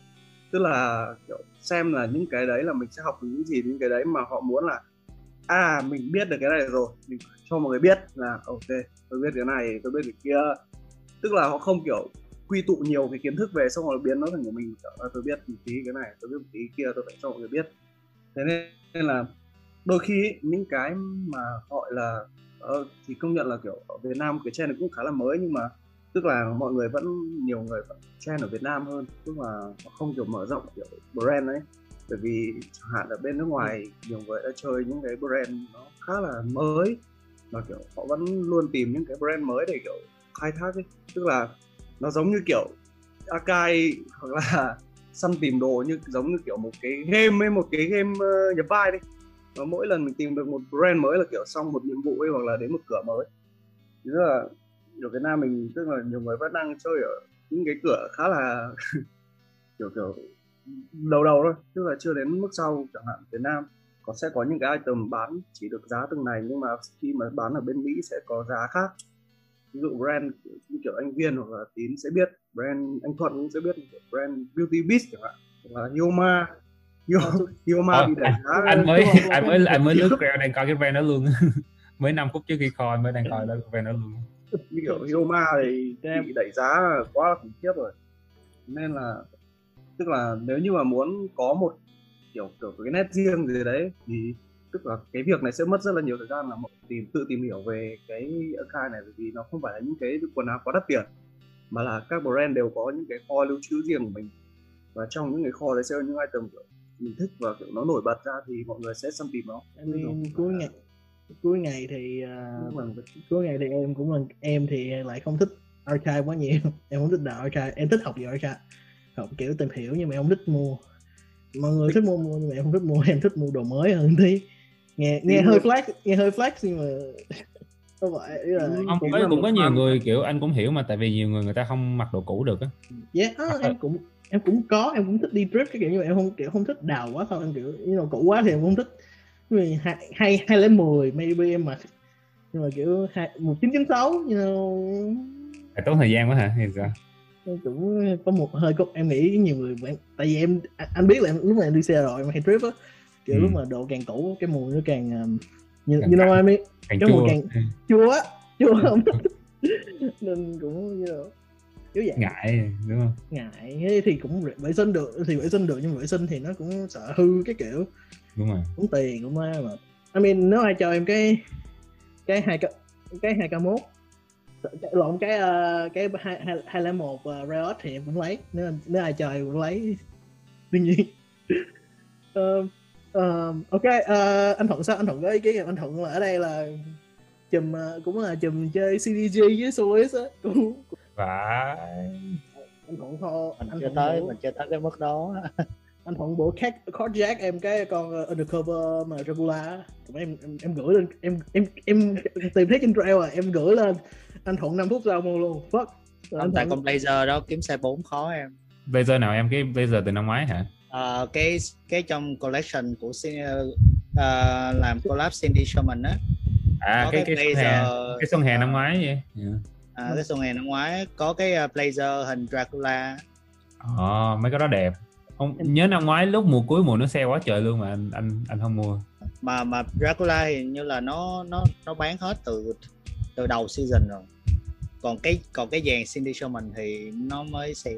[0.53, 3.63] tức là kiểu xem là những cái đấy là mình sẽ học được những gì
[3.65, 4.81] những cái đấy mà họ muốn là
[5.47, 7.19] à mình biết được cái này rồi mình
[7.51, 8.69] cho mọi người biết là ok
[9.09, 10.63] tôi biết cái này tôi biết cái kia
[11.23, 12.11] tức là họ không kiểu
[12.49, 14.75] quy tụ nhiều cái kiến thức về xong rồi biến nó thành của mình.
[14.83, 17.31] À, tôi biết một tí cái này tôi biết một tí kia tôi phải cho
[17.31, 17.67] mọi người biết.
[18.37, 19.27] Thế nên, nên là
[19.85, 20.95] đôi khi những cái
[21.27, 22.21] mà gọi là
[22.81, 25.11] uh, thì công nhận là kiểu ở Việt Nam cái trend này cũng khá là
[25.11, 25.69] mới nhưng mà
[26.13, 27.05] tức là mọi người vẫn
[27.45, 29.07] nhiều người vẫn trend ở Việt Nam hơn.
[29.25, 29.51] Tức là
[29.85, 31.61] họ không kiểu mở rộng kiểu brand ấy.
[32.09, 35.59] Bởi vì chẳng hạn ở bên nước ngoài nhiều người đã chơi những cái brand
[35.75, 36.97] nó khá là mới
[37.51, 39.97] và kiểu họ vẫn luôn tìm những cái brand mới để kiểu
[40.41, 40.85] khai thác ấy.
[41.15, 41.49] Tức là
[42.01, 42.69] nó giống như kiểu
[43.27, 44.77] Akai hoặc là
[45.13, 48.57] săn tìm đồ như giống như kiểu một cái game ấy một cái game uh,
[48.57, 48.99] nhập vai đi.
[49.57, 52.21] Và mỗi lần mình tìm được một brand mới là kiểu xong một nhiệm vụ
[52.21, 53.27] ấy hoặc là đến một cửa mới.
[54.05, 54.45] Tức là
[55.03, 58.09] ở Việt Nam mình tức là nhiều người vẫn đang chơi ở những cái cửa
[58.13, 58.71] khá là
[59.79, 60.17] kiểu kiểu
[60.93, 61.55] đầu đầu thôi.
[61.75, 63.65] Tức là chưa đến mức sau chẳng hạn Việt Nam
[64.03, 66.69] có sẽ có những cái item bán chỉ được giá từng này nhưng mà
[67.01, 68.91] khi mà bán ở bên Mỹ sẽ có giá khác
[69.73, 70.25] ví dụ brand
[70.69, 73.77] như kiểu anh Viên hoặc là Tín sẽ biết brand anh Thuận cũng sẽ biết
[74.11, 75.35] brand Beauty Beast chẳng hạn
[75.73, 76.47] hoặc là Yoma.
[77.09, 80.53] Yo- Yoma Ờ, bị đẩy giá anh mới anh mới anh mới lướt reo đang
[80.53, 81.25] coi cái brand đó luôn.
[81.99, 84.15] Mấy năm phút trước khi coi anh mới đang coi đó cái brand đó luôn.
[84.71, 86.69] Như kiểu Yoma thì bị đẩy giá
[87.13, 87.93] quá là khủng khiếp rồi.
[88.67, 89.15] Nên là
[89.99, 91.77] tức là nếu như mà muốn có một
[92.35, 94.35] kiểu kiểu cái nét riêng gì đấy thì
[94.73, 97.07] tức là cái việc này sẽ mất rất là nhiều thời gian là mọi tìm
[97.15, 100.21] tự tìm hiểu về cái account này bởi vì nó không phải là những cái
[100.35, 101.05] quần áo quá đắt tiền
[101.71, 104.29] mà là các brand đều có những cái kho lưu trữ riêng của mình.
[104.95, 106.63] Và trong những cái kho đấy sẽ có những item kiểu
[106.99, 109.63] mình thích và kiểu nó nổi bật ra thì mọi người sẽ săn tìm nó.
[109.85, 110.69] Viên cuối ngày
[111.43, 112.23] cuối ngày thì
[112.75, 112.85] mà
[113.31, 115.49] cuối ngày thì em cũng là em thì lại không thích
[115.85, 116.61] archive quá nhiều.
[116.89, 118.57] Em không thích đào archive em thích học về archive
[119.17, 120.77] học kiểu tìm hiểu nhưng mà em không thích mua.
[121.61, 123.63] Mọi người thích mua mua nhưng mà em không thích mua em thích mua đồ
[123.63, 124.43] mới hơn tí
[125.01, 126.85] nghe nghe hơi flex nghe hơi flex nhưng mà
[128.01, 130.85] vậy là không cũng có là cũng có nhiều người kiểu anh cũng hiểu mà
[130.89, 132.67] tại vì nhiều người người ta không mặc đồ cũ được á.
[133.13, 133.97] Yeah á, em cũng
[134.31, 136.51] em cũng có em cũng thích đi trip cái kiểu nhưng mà em không kiểu
[136.51, 138.89] không thích đào quá thôi em kiểu như là cũ quá thì em không thích.
[139.51, 141.79] Vì hai hai hai lấy mười maybe em mặc.
[142.53, 145.17] Nhưng mà kiểu hai một chín chín sáu you know.
[145.75, 146.91] Phải tốn thời gian quá hả hay sao?
[147.47, 149.75] Em cũng có một hơi có em nghĩ nhiều người
[150.17, 150.61] tại vì em
[150.95, 152.71] anh- biết là em, lúc mà em đi xe rồi em hay trip á
[153.31, 153.43] kiểu Ừ.
[153.43, 155.39] lúc mà độ càng cũ cái mùi nó càng um,
[155.87, 157.21] như, Càng you know I mean càng Cái chua.
[157.21, 157.43] mùi càng-
[157.89, 158.21] chua á
[158.59, 159.01] chua không
[160.21, 161.25] nên cũng như
[161.95, 162.17] kiểu vậy.
[162.19, 163.13] Ngại đúng không?
[163.31, 166.39] Ngại thế thì cũng vệ- sinh được thì vệ sinh được nhưng vệ sinh thì
[166.39, 167.85] nó cũng sợ hư cái kiểu.
[168.37, 168.61] Đúng rồi.
[168.77, 169.71] Cũng tiền cũng mà.
[170.15, 171.37] I mean nếu ai cho em cái
[172.27, 172.59] cái hai
[173.23, 173.81] cái hai k mốt
[174.93, 178.39] lộn cái ờ, cái hai hai hai lẻ một uh, Riot thì em cũng lấy.
[178.53, 179.97] Nếu nếu ai cho em cũng lấy.
[180.71, 181.01] Đương nhiên
[182.35, 182.67] Ờ,
[183.13, 184.97] ờ, ok ờ, anh thuận sao?
[184.97, 186.67] Anh thuận có ý kiến anh thuận là ở đây là
[187.51, 190.23] chùm ờ, cũng là chùm chơi CDG với Soloist á.
[190.43, 190.83] Cũng
[191.17, 191.77] phải.
[192.87, 195.35] Anh thuận thôi mình anh chưa tới mình chưa tới cái mức đó.
[196.05, 199.17] Anh thuận bộ cat card jack em cái con uh, undercover mà.
[199.27, 202.17] Tụi em, em em gửi lên em em em
[202.55, 203.97] tìm thấy trên trail à em gửi lên
[204.45, 205.69] anh thuận 5 phút sau mua luôn.
[205.71, 205.87] Fuck.
[206.31, 206.85] Không anh tại thuận.
[206.85, 208.57] con blazer đó kiếm xe 4 khó em.
[208.87, 209.49] Blazer nào em?
[209.51, 213.13] Cái blazer từ năm ngoái hả Ờ, cái cái trong collection của
[214.17, 216.15] ờ, làm collab Cindy Sherman á.
[216.81, 219.23] À có cái cái, xuân hè blazer cái xuân hè năm ngoái vậy?
[219.35, 219.53] Dạ.
[219.95, 221.07] à, cái xuân hè năm ngoái.
[221.17, 223.19] Có cái blazer hình Dracula.
[223.79, 224.93] Ờ, mấy cái đó đẹp.
[225.39, 228.11] Không nhớ năm ngoái lúc mùa cuối mùa nó xe quá trời luôn mà anh
[228.13, 229.01] anh anh không mua.
[229.41, 232.75] Mà mà Dracula thì như là nó nó nó bán hết từ
[233.37, 234.23] từ đầu season rồi.
[235.03, 237.97] Còn cái còn cái dàn Cindy Sherman thì nó mới sale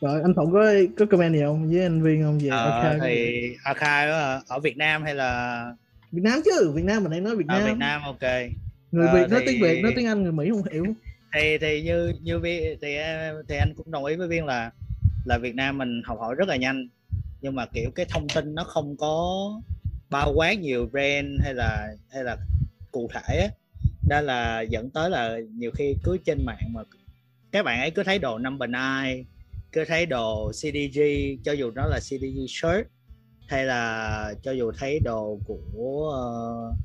[0.00, 1.68] rồi anh thuận có có comment gì không?
[1.70, 2.38] Với anh viên không?
[2.38, 5.64] Về Ờ, archive thì Archive á, ở Việt Nam hay là
[6.12, 7.66] Việt Nam chứ Việt Nam mình đang nói Việt ở Nam.
[7.66, 8.22] Việt Nam ok.
[8.90, 10.84] Người Ờ, Việt nói thì- tiếng Việt nói tiếng Anh người Mỹ không hiểu.
[11.34, 12.96] Thì thì như như vi thì
[13.48, 14.70] thì anh cũng đồng ý với viên là
[15.24, 16.88] là Việt Nam mình học hỏi rất là nhanh.
[17.40, 19.50] Nhưng mà kiểu cái thông tin nó không có
[20.10, 22.36] bao quát nhiều brand hay là hay là
[22.92, 23.48] cụ thể á.
[24.08, 26.82] Đó là dẫn tới là nhiều khi cứ trên mạng mà
[27.52, 29.24] các bạn ấy cứ thấy đồ number nine
[29.72, 31.00] cứ thấy đồ CDG
[31.44, 32.86] cho dù nó là CDG shirt
[33.48, 36.76] hay là cho dù thấy đồ của uh,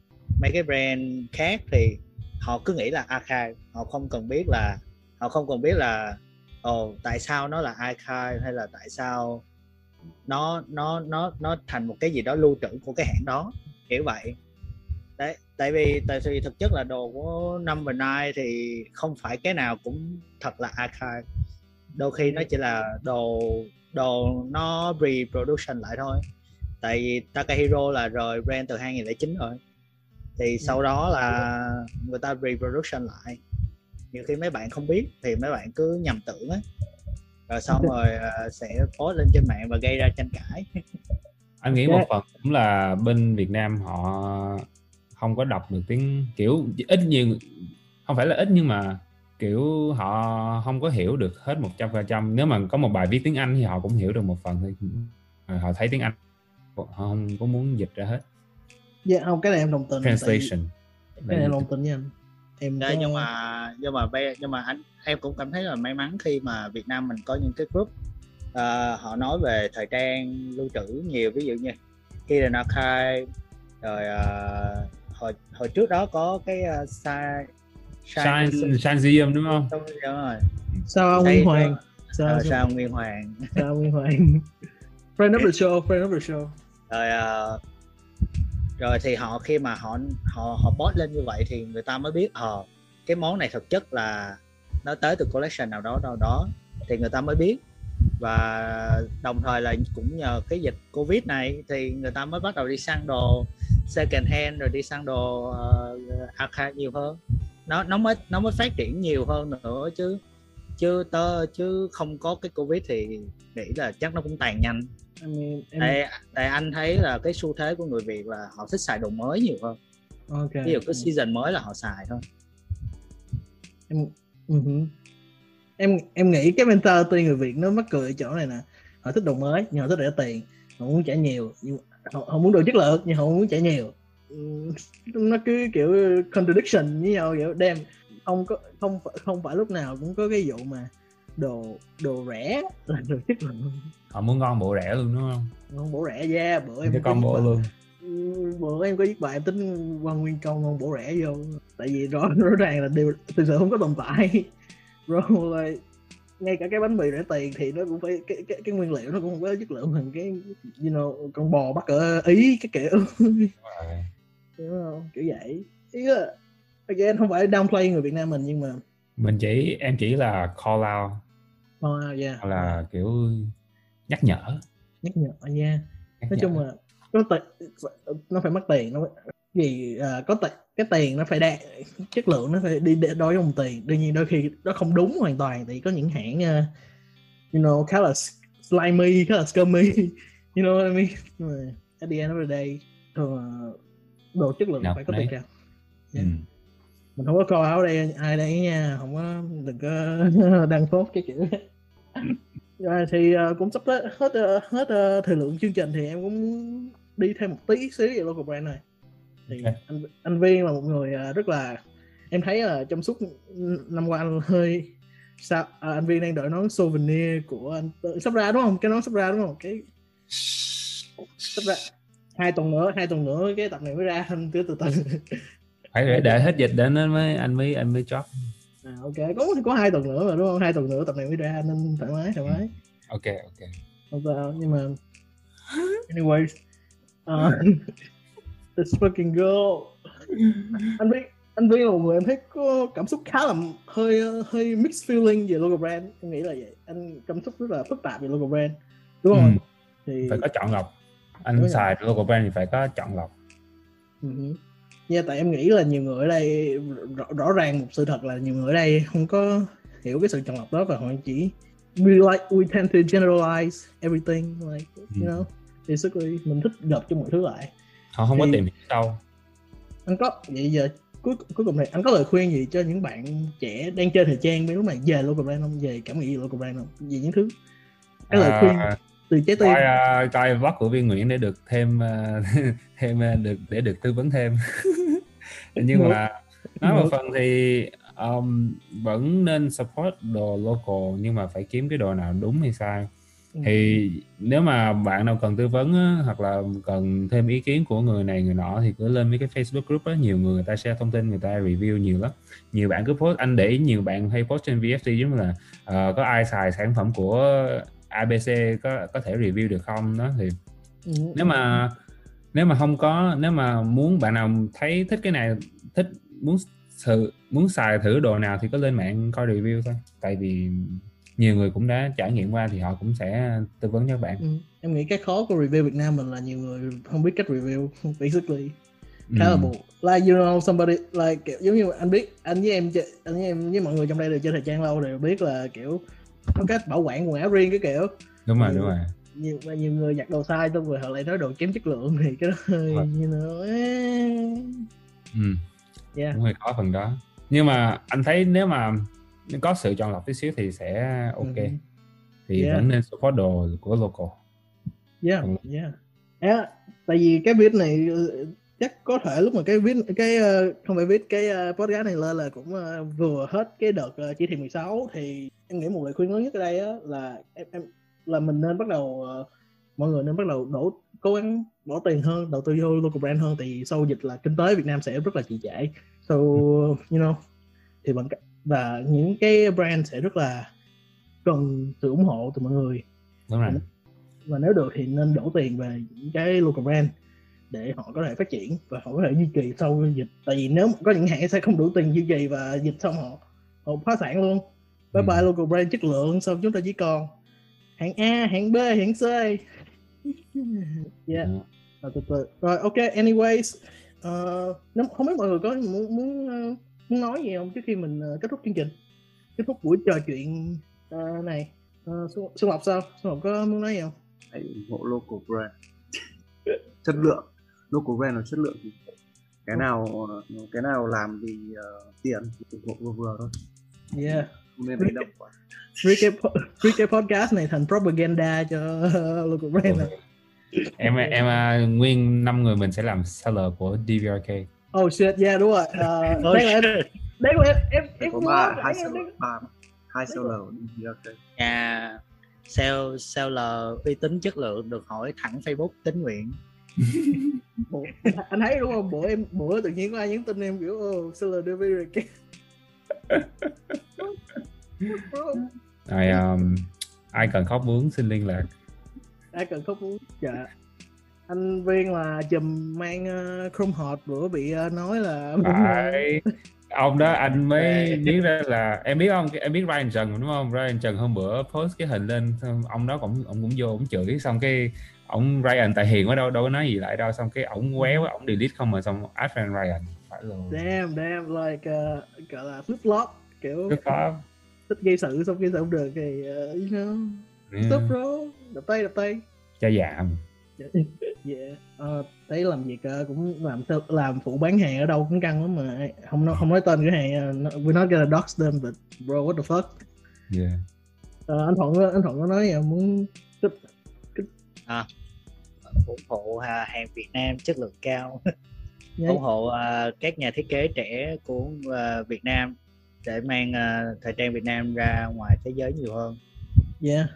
[0.42, 1.02] mấy cái brand
[1.32, 1.98] khác thì
[2.42, 4.78] họ cứ nghĩ là archive họ không cần biết là
[5.20, 6.18] họ không cần biết là
[6.62, 9.44] ồ tại sao nó là archive hay là tại sao
[10.28, 13.54] nó nó nó nó thành một cái gì đó lưu trữ của cái hãng đó.
[13.90, 14.36] Kiểu vậy.
[15.18, 19.38] Đấy tại vì tại vì thực chất là đồ của number nine thì không phải
[19.38, 21.24] cái nào cũng thật là archive
[21.94, 23.42] đôi khi nó chỉ là đồ
[23.94, 26.22] đồ nó reproduction lại thôi.
[26.82, 29.56] Tại vì Takahiro là rời brand từ 2009 rồi.
[30.40, 31.60] Thì sau đó là
[32.08, 33.38] người ta reproduction lại.
[34.12, 36.58] Nhiều khi mấy bạn không biết thì mấy bạn cứ nhầm tưởng á.
[37.50, 40.66] Rồi xong rồi ờ, sẽ post lên trên mạng và gây ra tranh cãi.
[41.62, 44.60] Anh nghĩ một phần cũng là bên Việt Nam họ
[45.16, 47.28] không có đọc được tiếng kiểu ít nhiều
[48.08, 49.00] không phải là ít nhưng mà
[49.42, 52.36] kiểu họ không có hiểu được hết một trăm phần trăm.
[52.36, 54.58] Nếu mà có một bài viết tiếng Anh thì họ cũng hiểu được một phần
[54.62, 54.76] thôi.
[55.60, 56.14] Họ thấy tiếng Anh
[56.78, 58.22] họ không có muốn dịch ra hết.
[59.06, 60.04] Dạ không cái này em đồng tình.
[60.04, 60.68] Tại translation
[61.16, 62.10] cái này em đồng tình với anh.
[62.60, 64.08] Em Đấy, có- nhưng mà nhưng mà
[64.40, 67.18] nhưng mà anh em cũng cảm thấy là may mắn khi mà Việt Nam mình
[67.26, 67.90] có những cái group
[68.54, 71.32] ờ, họ nói về thời trang lưu trữ nhiều.
[71.36, 71.72] Ví dụ như
[72.30, 73.26] Hidden Archive
[73.82, 76.90] rồi ờ, hồi hồi trước đó có cái uh,
[78.06, 79.68] Shine Shine đúng không?
[79.72, 80.36] Đúng rồi
[80.88, 81.76] sao ông có- Hoàng?
[82.12, 83.34] Sao, Ờ, sao, sao Nguyên Hoàng?
[83.56, 84.40] Sao ông Nguyên Hoàng?
[85.18, 86.48] Friend of the show friend of the show.
[86.90, 87.60] Rồi ờ,
[88.80, 91.98] rồi thì họ khi mà họ họ họ post lên như vậy thì người ta
[91.98, 92.64] mới biết ờ
[93.06, 94.38] cái món này thực chất là
[94.84, 96.48] nó tới từ collection nào đó nào đó.
[96.90, 97.58] Thì người ta mới biết.
[98.20, 102.56] Và đồng thời là cũng nhờ cái dịch covid này thì người ta mới bắt
[102.56, 103.46] đầu đi săn đồ
[103.88, 107.18] second hand rồi đi săn đồ uh, archive nhiều hơn
[107.72, 110.18] nó nó mới nó mới phát triển nhiều hơn nữa chứ.
[110.78, 113.20] Chứ tớ chứ không có cái covid thì
[113.56, 114.82] nghĩ là chắc nó cũng tàn nhanh.
[115.22, 118.68] Mean, em, tại, tại anh thấy là cái xu thế của người Việt là họ
[118.72, 119.78] thích xài đồ mới nhiều hơn.
[120.30, 120.52] Ok.
[120.66, 122.20] Ví dụ cái season mới là họ xài thôi.
[123.88, 124.06] Em
[124.54, 124.88] uh
[125.78, 128.60] em em nghĩ cái mentality người Việt nó mắc cười ở chỗ này nè.
[129.02, 130.42] Họ thích đồ mới nhưng họ thích rẻ tiền.
[130.78, 131.78] Họ muốn trả nhiều nhưng
[132.14, 133.92] họ, họ muốn đồ chất lượng nhưng họ muốn trả nhiều
[135.06, 135.94] nó cứ kiểu
[136.34, 137.78] contradiction với nhau kiểu đem
[138.26, 140.88] không có không phải không phải lúc nào cũng có cái vụ mà
[141.38, 143.72] đồ đồ rẻ là đồ chất lượng.
[144.12, 145.46] Họ muốn ngon bộ rẻ luôn đúng không?
[145.74, 147.62] Ngon bổ rẻ ra bữa em cái có combo viết bài- luôn.
[148.60, 151.36] Bữa em có viết bài em tính quan nguyên công ngon bổ rẻ vô.
[151.78, 154.44] Tại vì rõ rõ ràng là điều thực sự không có tồn tại.
[155.08, 155.80] Rồi
[156.40, 158.92] ngay cả cái bánh mì rẻ tiền thì nó cũng phải cái cái, cái nguyên
[158.92, 160.30] liệu nó cũng không có chất lượng bằng cái
[160.82, 163.00] you know con bò bắt ở ý cái kiểu.
[164.62, 165.10] Hiểu không?
[165.14, 165.66] Kiểu vậy.
[165.92, 166.36] Ý là
[166.88, 168.74] again không phải downplay người Việt Nam mình nhưng mà
[169.18, 171.12] mình chỉ em chỉ là call out.
[171.86, 173.30] Oh, yeah, hoặc là kiểu
[174.08, 174.60] nhắc nhở.
[175.02, 175.80] Nhắc nhở yeah.
[176.22, 176.38] Nhắc nói nhở.
[176.42, 176.74] chung là
[177.14, 177.42] có tiền
[178.30, 179.08] nó phải mất tiền nó
[179.54, 181.60] gì à, có tiền cái tiền nó phải đạt
[182.12, 183.88] chất lượng nó phải đi đối với đồng tiền.
[183.88, 186.66] Đương nhiên đôi khi nó không đúng hoàn toàn thì có những hãng uh,
[187.54, 188.14] you know khá là
[188.62, 189.92] slimy khá là scummy.
[190.56, 191.74] You know what I mean?
[192.00, 192.80] At the end of the day
[193.16, 193.72] thường là
[194.34, 195.22] đồ chất lượng Nào, phải có đấy.
[195.22, 195.42] tiền cao
[196.14, 196.28] ừ.
[197.16, 201.10] mình không có call áo đây ai đây nha không có đừng có đăng post
[201.14, 201.48] cái kiểu
[202.82, 206.06] rồi thì ờ, cũng sắp tới hết ờ, hết ờ, thời lượng chương trình thì
[206.08, 208.80] em cũng đi thêm một tí xíu về local brand này.
[209.50, 209.74] Thì Ok.
[209.88, 211.78] anh anh viên là một người rất là
[212.30, 213.18] em thấy là trong suốt
[213.90, 214.92] năm qua anh hơi
[215.42, 218.78] sao à, anh viên đang đợi nón souvenir của anh sắp ra đúng không?
[218.78, 219.56] Cái nón sắp ra đúng không?
[219.60, 219.82] Cái
[221.38, 221.76] sắp ra
[222.38, 224.88] hai tuần nữa hai tuần nữa cái tập này mới ra anh cứ từ từ.
[225.94, 228.26] Phải để, để hết dịch đến nó mới anh mới anh mới chót
[228.84, 229.14] À, ok.
[229.38, 230.60] Có có hai tuần nữa mà đúng không?
[230.60, 232.70] Hai tuần nữa tập này mới ra nên thoải mái thoải mái.
[233.08, 233.70] Ok ok.
[234.12, 234.80] Không sao nhưng mà
[236.10, 236.48] anyways
[237.32, 237.54] uh,
[238.78, 239.88] this fucking girl.
[241.00, 243.54] Anh biết anh biết là một người em thấy có cảm xúc khá là
[243.86, 246.06] hơi hơi mixed feeling về local brand.
[246.22, 246.76] Em nghĩ là vậy.
[246.86, 248.72] Anh cảm xúc rất là phức tạp về local brand.
[249.24, 249.58] Đúng không?
[250.06, 250.12] Ừ.
[250.12, 250.94] thì phải có chọn lọc
[251.44, 253.32] anh xài local brand thì phải có chọn lọc.
[254.28, 254.34] Uh
[255.10, 256.78] Nha, tại em nghĩ là nhiều người ở đây
[257.16, 259.62] rõ, rõ ràng một sự thật là nhiều người ở đây không có
[260.04, 261.50] hiểu cái sự chọn lọc đó và họ chỉ
[261.96, 265.22] we like we tend to generalize everything like you Ừ.
[265.32, 265.44] know
[265.88, 267.70] basically mình thích gộp cho mọi thứ lại.
[268.14, 269.14] Họ không có Thì- tìm hiểu sâu.
[270.06, 270.90] Anh có vậy giờ
[271.22, 273.26] cuối cuối cùng này anh có lời khuyên gì cho những bạn
[273.60, 275.80] trẻ đang chơi thời trang mấy lúc này về local brand không?
[275.80, 276.88] Về cảm nghĩ local brand không?
[277.00, 277.50] Về những thứ.
[278.30, 278.98] Cái lời khuyên À,
[279.32, 279.68] từ trái tim.
[279.74, 279.82] coi
[280.26, 282.46] uh, coi vlog của viên Nguyễn để được thêm uh,
[282.98, 284.58] thêm uh, được để được tư vấn thêm.
[285.76, 286.30] Nhưng mà
[286.82, 288.74] nói một phần thì um,
[289.04, 293.08] vẫn nên support đồ local nhưng mà phải kiếm cái đồ nào đúng hay sai.
[293.54, 293.62] Ừ.
[293.66, 297.86] thì nếu mà bạn nào cần tư vấn á, hoặc là cần thêm ý kiến
[297.86, 300.16] của người này người nọ thì cứ lên mấy cái Facebook group á.
[300.16, 302.32] Nhiều người người ta share thông tin người ta review nhiều lắm.
[302.74, 305.38] Nhiều bạn cứ post anh để ý nhiều bạn hay post trên VFT giống như
[305.38, 305.54] là
[305.86, 307.68] ờ, có ai xài sản phẩm của
[308.12, 308.52] ABC
[308.84, 310.50] có có thể review được không đó thì
[311.06, 311.12] Ừ.
[311.36, 311.90] nếu mà
[312.54, 315.56] nếu mà không có nếu mà muốn bạn nào thấy thích cái này
[315.96, 316.08] thích
[316.42, 316.58] muốn
[316.90, 320.70] sự muốn xài thử đồ nào thì có lên mạng coi review thôi tại vì
[321.38, 324.38] nhiều người cũng đã trải nghiệm qua thì họ cũng sẽ tư vấn cho bạn
[324.40, 324.48] Ừ.
[324.82, 327.48] em nghĩ cái khó của review Việt Nam mình là nhiều người không biết cách
[327.50, 327.88] review
[328.20, 328.70] basically
[329.38, 329.58] khá là Ừ.
[329.58, 332.92] buồn like you know somebody like kiểu giống như anh biết anh với em
[333.24, 335.42] anh với em với mọi người trong đây đều chơi thời trang lâu đều biết
[335.42, 336.02] là kiểu
[336.56, 338.08] có cách bảo quản quần áo riêng cái kiểu
[338.46, 338.76] đúng rồi Ừ.
[338.78, 338.98] đúng rồi
[339.36, 341.88] nhiều mà nhiều người giặt đồ sai xong rồi họ lại nói đồ kém chất
[341.88, 344.58] lượng thì cái đó hơi know eh.
[345.36, 345.42] ừ.
[346.16, 347.14] yeah cũng hơi khó phần đó
[347.50, 348.92] nhưng mà anh thấy nếu mà
[349.62, 351.02] có sự chọn lọc tí xíu thì sẽ
[351.36, 351.64] ok Ừ.
[352.48, 352.76] thì Yeah.
[352.76, 354.28] vẫn nên support đồ của local
[355.32, 355.50] yeah Ừ.
[355.74, 355.92] yeah
[356.40, 356.70] yeah.
[357.08, 358.46] tại vì cái viết này ờ,
[358.80, 362.06] chắc có thể lúc mà cái viết cái ờ, không phải viết cái ờ, podcast
[362.06, 365.90] này lên là cũng ờ, vừa hết cái đợt chỉ thị 16 thì em nghĩ
[365.90, 367.82] một lời khuyên lớn nhất ở đây á là em, em
[368.26, 369.46] là mình nên bắt đầu ờ,
[369.98, 373.20] mọi người nên bắt đầu đổ cố gắng bỏ tiền hơn đầu tư vô local
[373.20, 375.88] brand hơn thì sau dịch là kinh tế Việt Nam sẽ rất là trì trệ.
[376.22, 377.34] So you know
[378.04, 378.28] thì bằng
[378.66, 380.72] và những cái brand sẽ rất là
[381.46, 383.04] cần sự ủng hộ từ mọi người.
[383.50, 383.72] Đúng rồi.
[384.46, 387.10] Và nếu được thì nên đổ tiền về những cái local brand
[387.70, 390.28] để họ có thể phát triển và họ có thể duy trì sau dịch.
[390.46, 393.16] Tại vì nếu có những hãng sẽ không đủ tiền duy trì và dịch xong
[393.16, 393.38] họ
[393.86, 394.60] họ phá sản luôn
[395.14, 395.28] bye Ừ.
[395.28, 397.28] bye local brand chất lượng xong chúng ta chỉ còn
[397.98, 399.22] hãng A hãng B hãng C.
[401.28, 401.48] Yeah.
[401.48, 401.60] Ừ.
[402.02, 402.48] rồi, từ từ.
[402.62, 403.78] rồi ok anyways
[404.18, 406.76] uh, nếu không biết mọi người có muốn muốn ờ,
[407.10, 408.90] muốn nói gì không trước khi mình ờ, kết thúc chương trình?
[409.58, 410.78] Kết thúc buổi trò chuyện
[411.10, 411.72] ờ, này.
[412.10, 413.02] Uh, Xuân, Xuân Lộc sao?
[413.24, 414.12] Xuân Lộc có muốn nói gì không?
[414.52, 415.72] Hãy ủng hộ local brand.
[417.04, 417.46] Chất lượng.
[417.90, 418.92] Local brand là chất lượng thì
[419.66, 420.08] cái nào
[420.72, 423.50] cái nào làm vì ờ, tiền thì ủng hộ vừa vừa thôi.
[424.24, 424.46] Yeah
[424.78, 425.50] không nên đánh động quá
[426.04, 426.32] Free cái,
[426.82, 428.78] free cái podcast này thành propaganda cho
[429.46, 430.08] local brand này.
[430.98, 434.54] em em à, nguyên năm người mình sẽ làm seller của DVRK
[435.00, 435.84] Oh shit, yeah đúng rồi.
[435.84, 437.12] Uh, Oh, đây là em, shit.
[437.40, 438.04] đây là em.
[438.20, 439.60] Em em ba hai seller ba
[440.08, 440.60] hai seller
[441.08, 442.18] ok nhà
[442.68, 446.52] sale seller uy tín chất lượng được hỏi thẳng Facebook tính nguyện.
[447.90, 448.06] Bộ-
[448.50, 449.12] anh thấy đúng không?
[449.12, 452.22] Bữa em bữa tự nhiên có ai nhắn tin em kiểu oh seller Bro,
[456.08, 456.76] rồi um,
[457.32, 458.64] ai cần khóc bướm xin liên lạc.
[459.52, 460.66] Ai cần khóc muốn dạ.
[461.48, 466.42] Anh viên là chùm mang uh, chrome hot bữa bị ờ, nói là phải.
[466.90, 469.48] Ông đó anh mới biết ra là em biết không?
[469.62, 470.72] Em biết Ryan Trần đúng không?
[470.72, 472.54] Ryan Trần hôm bữa post cái hình lên
[472.90, 474.92] ông đó cũng ông cũng vô ông chửi xong cái
[475.28, 478.00] ông Ryan tại hiền quá đâu đâu có nói gì lại đâu xong cái ông
[478.00, 480.02] quéo ông delete không mà xong add friend Ryan
[480.44, 483.28] luôn damn damn like uh, gọi là flip flop
[483.62, 484.34] kiểu rất khó
[484.90, 487.30] thích gây sự xong gây sự không được thì uh, you know
[487.72, 488.24] Ừ, stop bro.
[488.74, 489.42] Đập tay đập tay.
[489.80, 490.36] Cho giảm.
[491.46, 491.78] Yeah.
[491.98, 495.62] Ờ, thấy làm việc ờ, cũng làm làm phụ bán hàng ở đâu cũng căng
[495.62, 496.08] lắm mà.
[496.30, 498.94] Không nói không nói tên cửa hàng no- we're not gonna dox them but
[499.28, 499.84] bro what the fuck?
[500.60, 500.72] Yeah.
[501.46, 502.90] Ờ, anh thuận anh thuận có nói không?
[502.90, 503.26] muốn
[506.06, 508.42] ủng hộ à, hàng Việt Nam chất lượng cao
[509.18, 512.76] ủng hộ à, các nhà thiết kế trẻ của à, Việt Nam
[513.26, 516.38] để mang à, thời trang Việt Nam ra ngoài thế giới nhiều hơn.
[517.02, 517.28] Yeah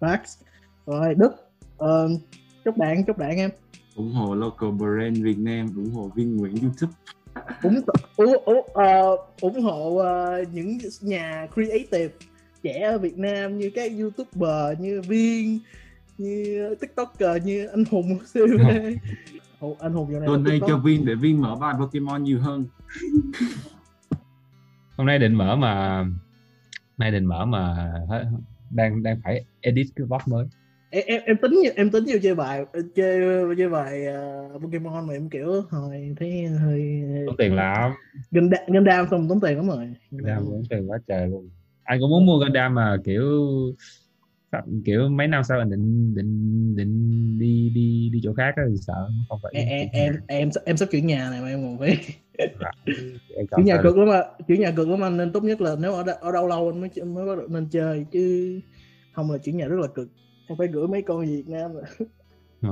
[0.00, 0.42] facts
[0.86, 1.32] rồi đức
[1.76, 2.08] ờ,
[2.64, 3.50] chúc bạn chúc bạn em.
[3.96, 6.92] Ủng hộ local brand Việt Nam ủng hộ viên Nguyễn YouTube.
[7.62, 7.80] Ủng
[8.16, 12.14] ủng ủng, ờ, ủng hộ ờ, những nhà creative
[12.62, 15.58] trẻ ở Việt Nam như các youtuber như Viên
[16.18, 18.60] như tiktoker như anh Hùng CB
[19.60, 22.66] Ồ, anh Hùng giờ này cho Viên để Viên mở bài Pokemon nhiều hơn.
[24.96, 26.04] Hôm nay định mở mà
[26.96, 27.92] nay định mở mà
[28.70, 30.46] đang đang phải edit cái vlog mới.
[30.90, 32.64] Em, em em tính em tính vô chơi bài
[32.96, 33.20] chơi
[33.58, 37.92] chơi bài ờ, Pokemon mà em kiểu hồi thấy hơi tốn tiền lắm.
[38.30, 39.94] Gần đam xong tốn tiền lắm rồi.
[40.10, 41.48] Gundam tốn tiền quá trời luôn.
[41.82, 43.50] Anh cũng muốn mua Gundam mà kiểu
[44.84, 48.76] kiểu mấy năm sau anh định định định đi đi đi chỗ khác á thì
[48.76, 51.78] sợ không phải em em em em, em sắp chuyển nhà này mà em còn
[51.78, 51.98] phải
[53.36, 55.76] Em chuyển nhà cực lắm mà chuyển nhà cực lắm anh nên tốt nhất là
[55.80, 58.60] nếu ở ở đâu lâu anh mới mới bắt đầu nên chơi chứ
[59.12, 60.08] không là chuyển nhà rất là cực.
[60.46, 61.82] Em phải gửi mấy con Việt Nam rồi.
[62.62, 62.68] Ừ.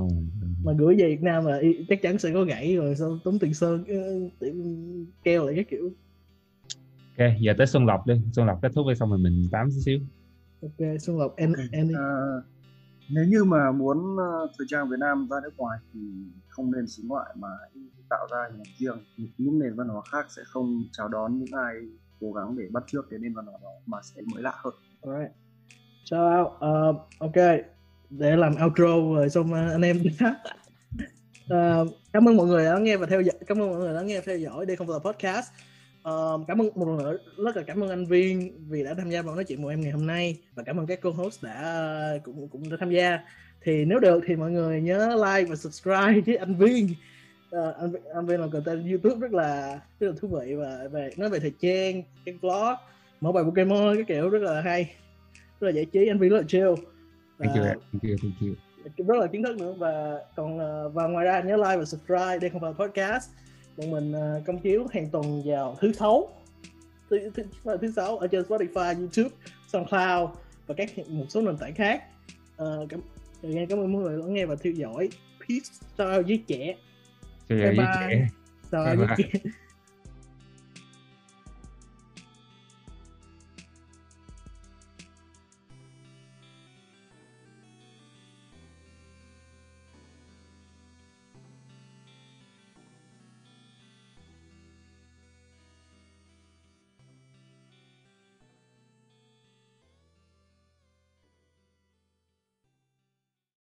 [0.64, 3.54] mà gửi về Việt Nam là chắc chắn sẽ có gãy rồi sau tốn tiền
[3.54, 4.48] sơn ờ,
[5.24, 5.90] keo lại cái kiểu.
[7.18, 8.14] Ok giờ tới Xuân Lộc đi.
[8.32, 9.98] Xuân Lộc kết thúc đi xong rồi mình tám xíu
[10.62, 11.94] ok Xuân Lộc em em đi.
[11.94, 12.10] À,
[13.10, 16.00] nếu như mà muốn ờ, thời trang Việt Nam ra nước ngoài thì
[16.48, 17.48] không nên xính ngoại mà
[18.10, 19.04] tạo ra hình ảnh riêng
[19.38, 21.74] những nền văn hóa khác sẽ không chào đón những ai
[22.20, 24.74] cố gắng để bắt chước cái nền văn hóa đó mà sẽ mới lạ hơn
[25.02, 25.32] Alright.
[26.04, 26.52] Shout out.
[26.60, 27.64] Ờ, ok.
[28.10, 30.36] Để làm outro rồi xong anh em khác.
[31.48, 33.34] Ờ, cảm ơn mọi người đã nghe và theo dõi.
[33.46, 35.52] Cảm ơn mọi người đã nghe và theo dõi đây không phải là podcast.
[36.02, 39.10] Ờ, cảm ơn một lần nữa rất là cảm ơn anh Viên vì đã tham
[39.10, 42.18] gia vào nói chuyện của em ngày hôm nay và cảm ơn các co-host đã
[42.24, 43.18] cũng cũng đã tham gia.
[43.60, 46.88] Thì nếu được thì mọi người nhớ like và subscribe với anh Viên.
[47.50, 51.10] Ờ, anh, anh Viên làm content YouTube rất là rất là thú vị và về
[51.16, 52.74] nói về thời trang, cái vlog,
[53.22, 54.94] mở bài Pokemon cái kiểu rất là hay
[55.60, 56.74] rất là giải trí anh Viên rất là chill
[57.38, 61.06] thank you thank you thank you rất là kiến thức nữa và còn ờ, và
[61.06, 63.30] ngoài ra nhớ like và subscribe đây không phải là podcast
[63.76, 66.28] bọn mình ờ, công chiếu hàng tuần vào thứ sáu.
[67.10, 67.42] Thứ, thứ,
[67.80, 69.36] thứ, sáu ở trên Spotify, YouTube,
[69.68, 70.30] SoundCloud
[70.66, 72.02] và các một số nền tảng khác.
[72.56, 73.00] Ờ, cảm,
[73.42, 75.08] cảm ơn mọi người lắng nghe và theo dõi.
[75.48, 76.16] Peace.
[76.16, 76.74] Out với trẻ.
[77.48, 77.86] Bye với bye.
[78.00, 78.28] trẻ.
[78.78, 79.50] Out với trẻ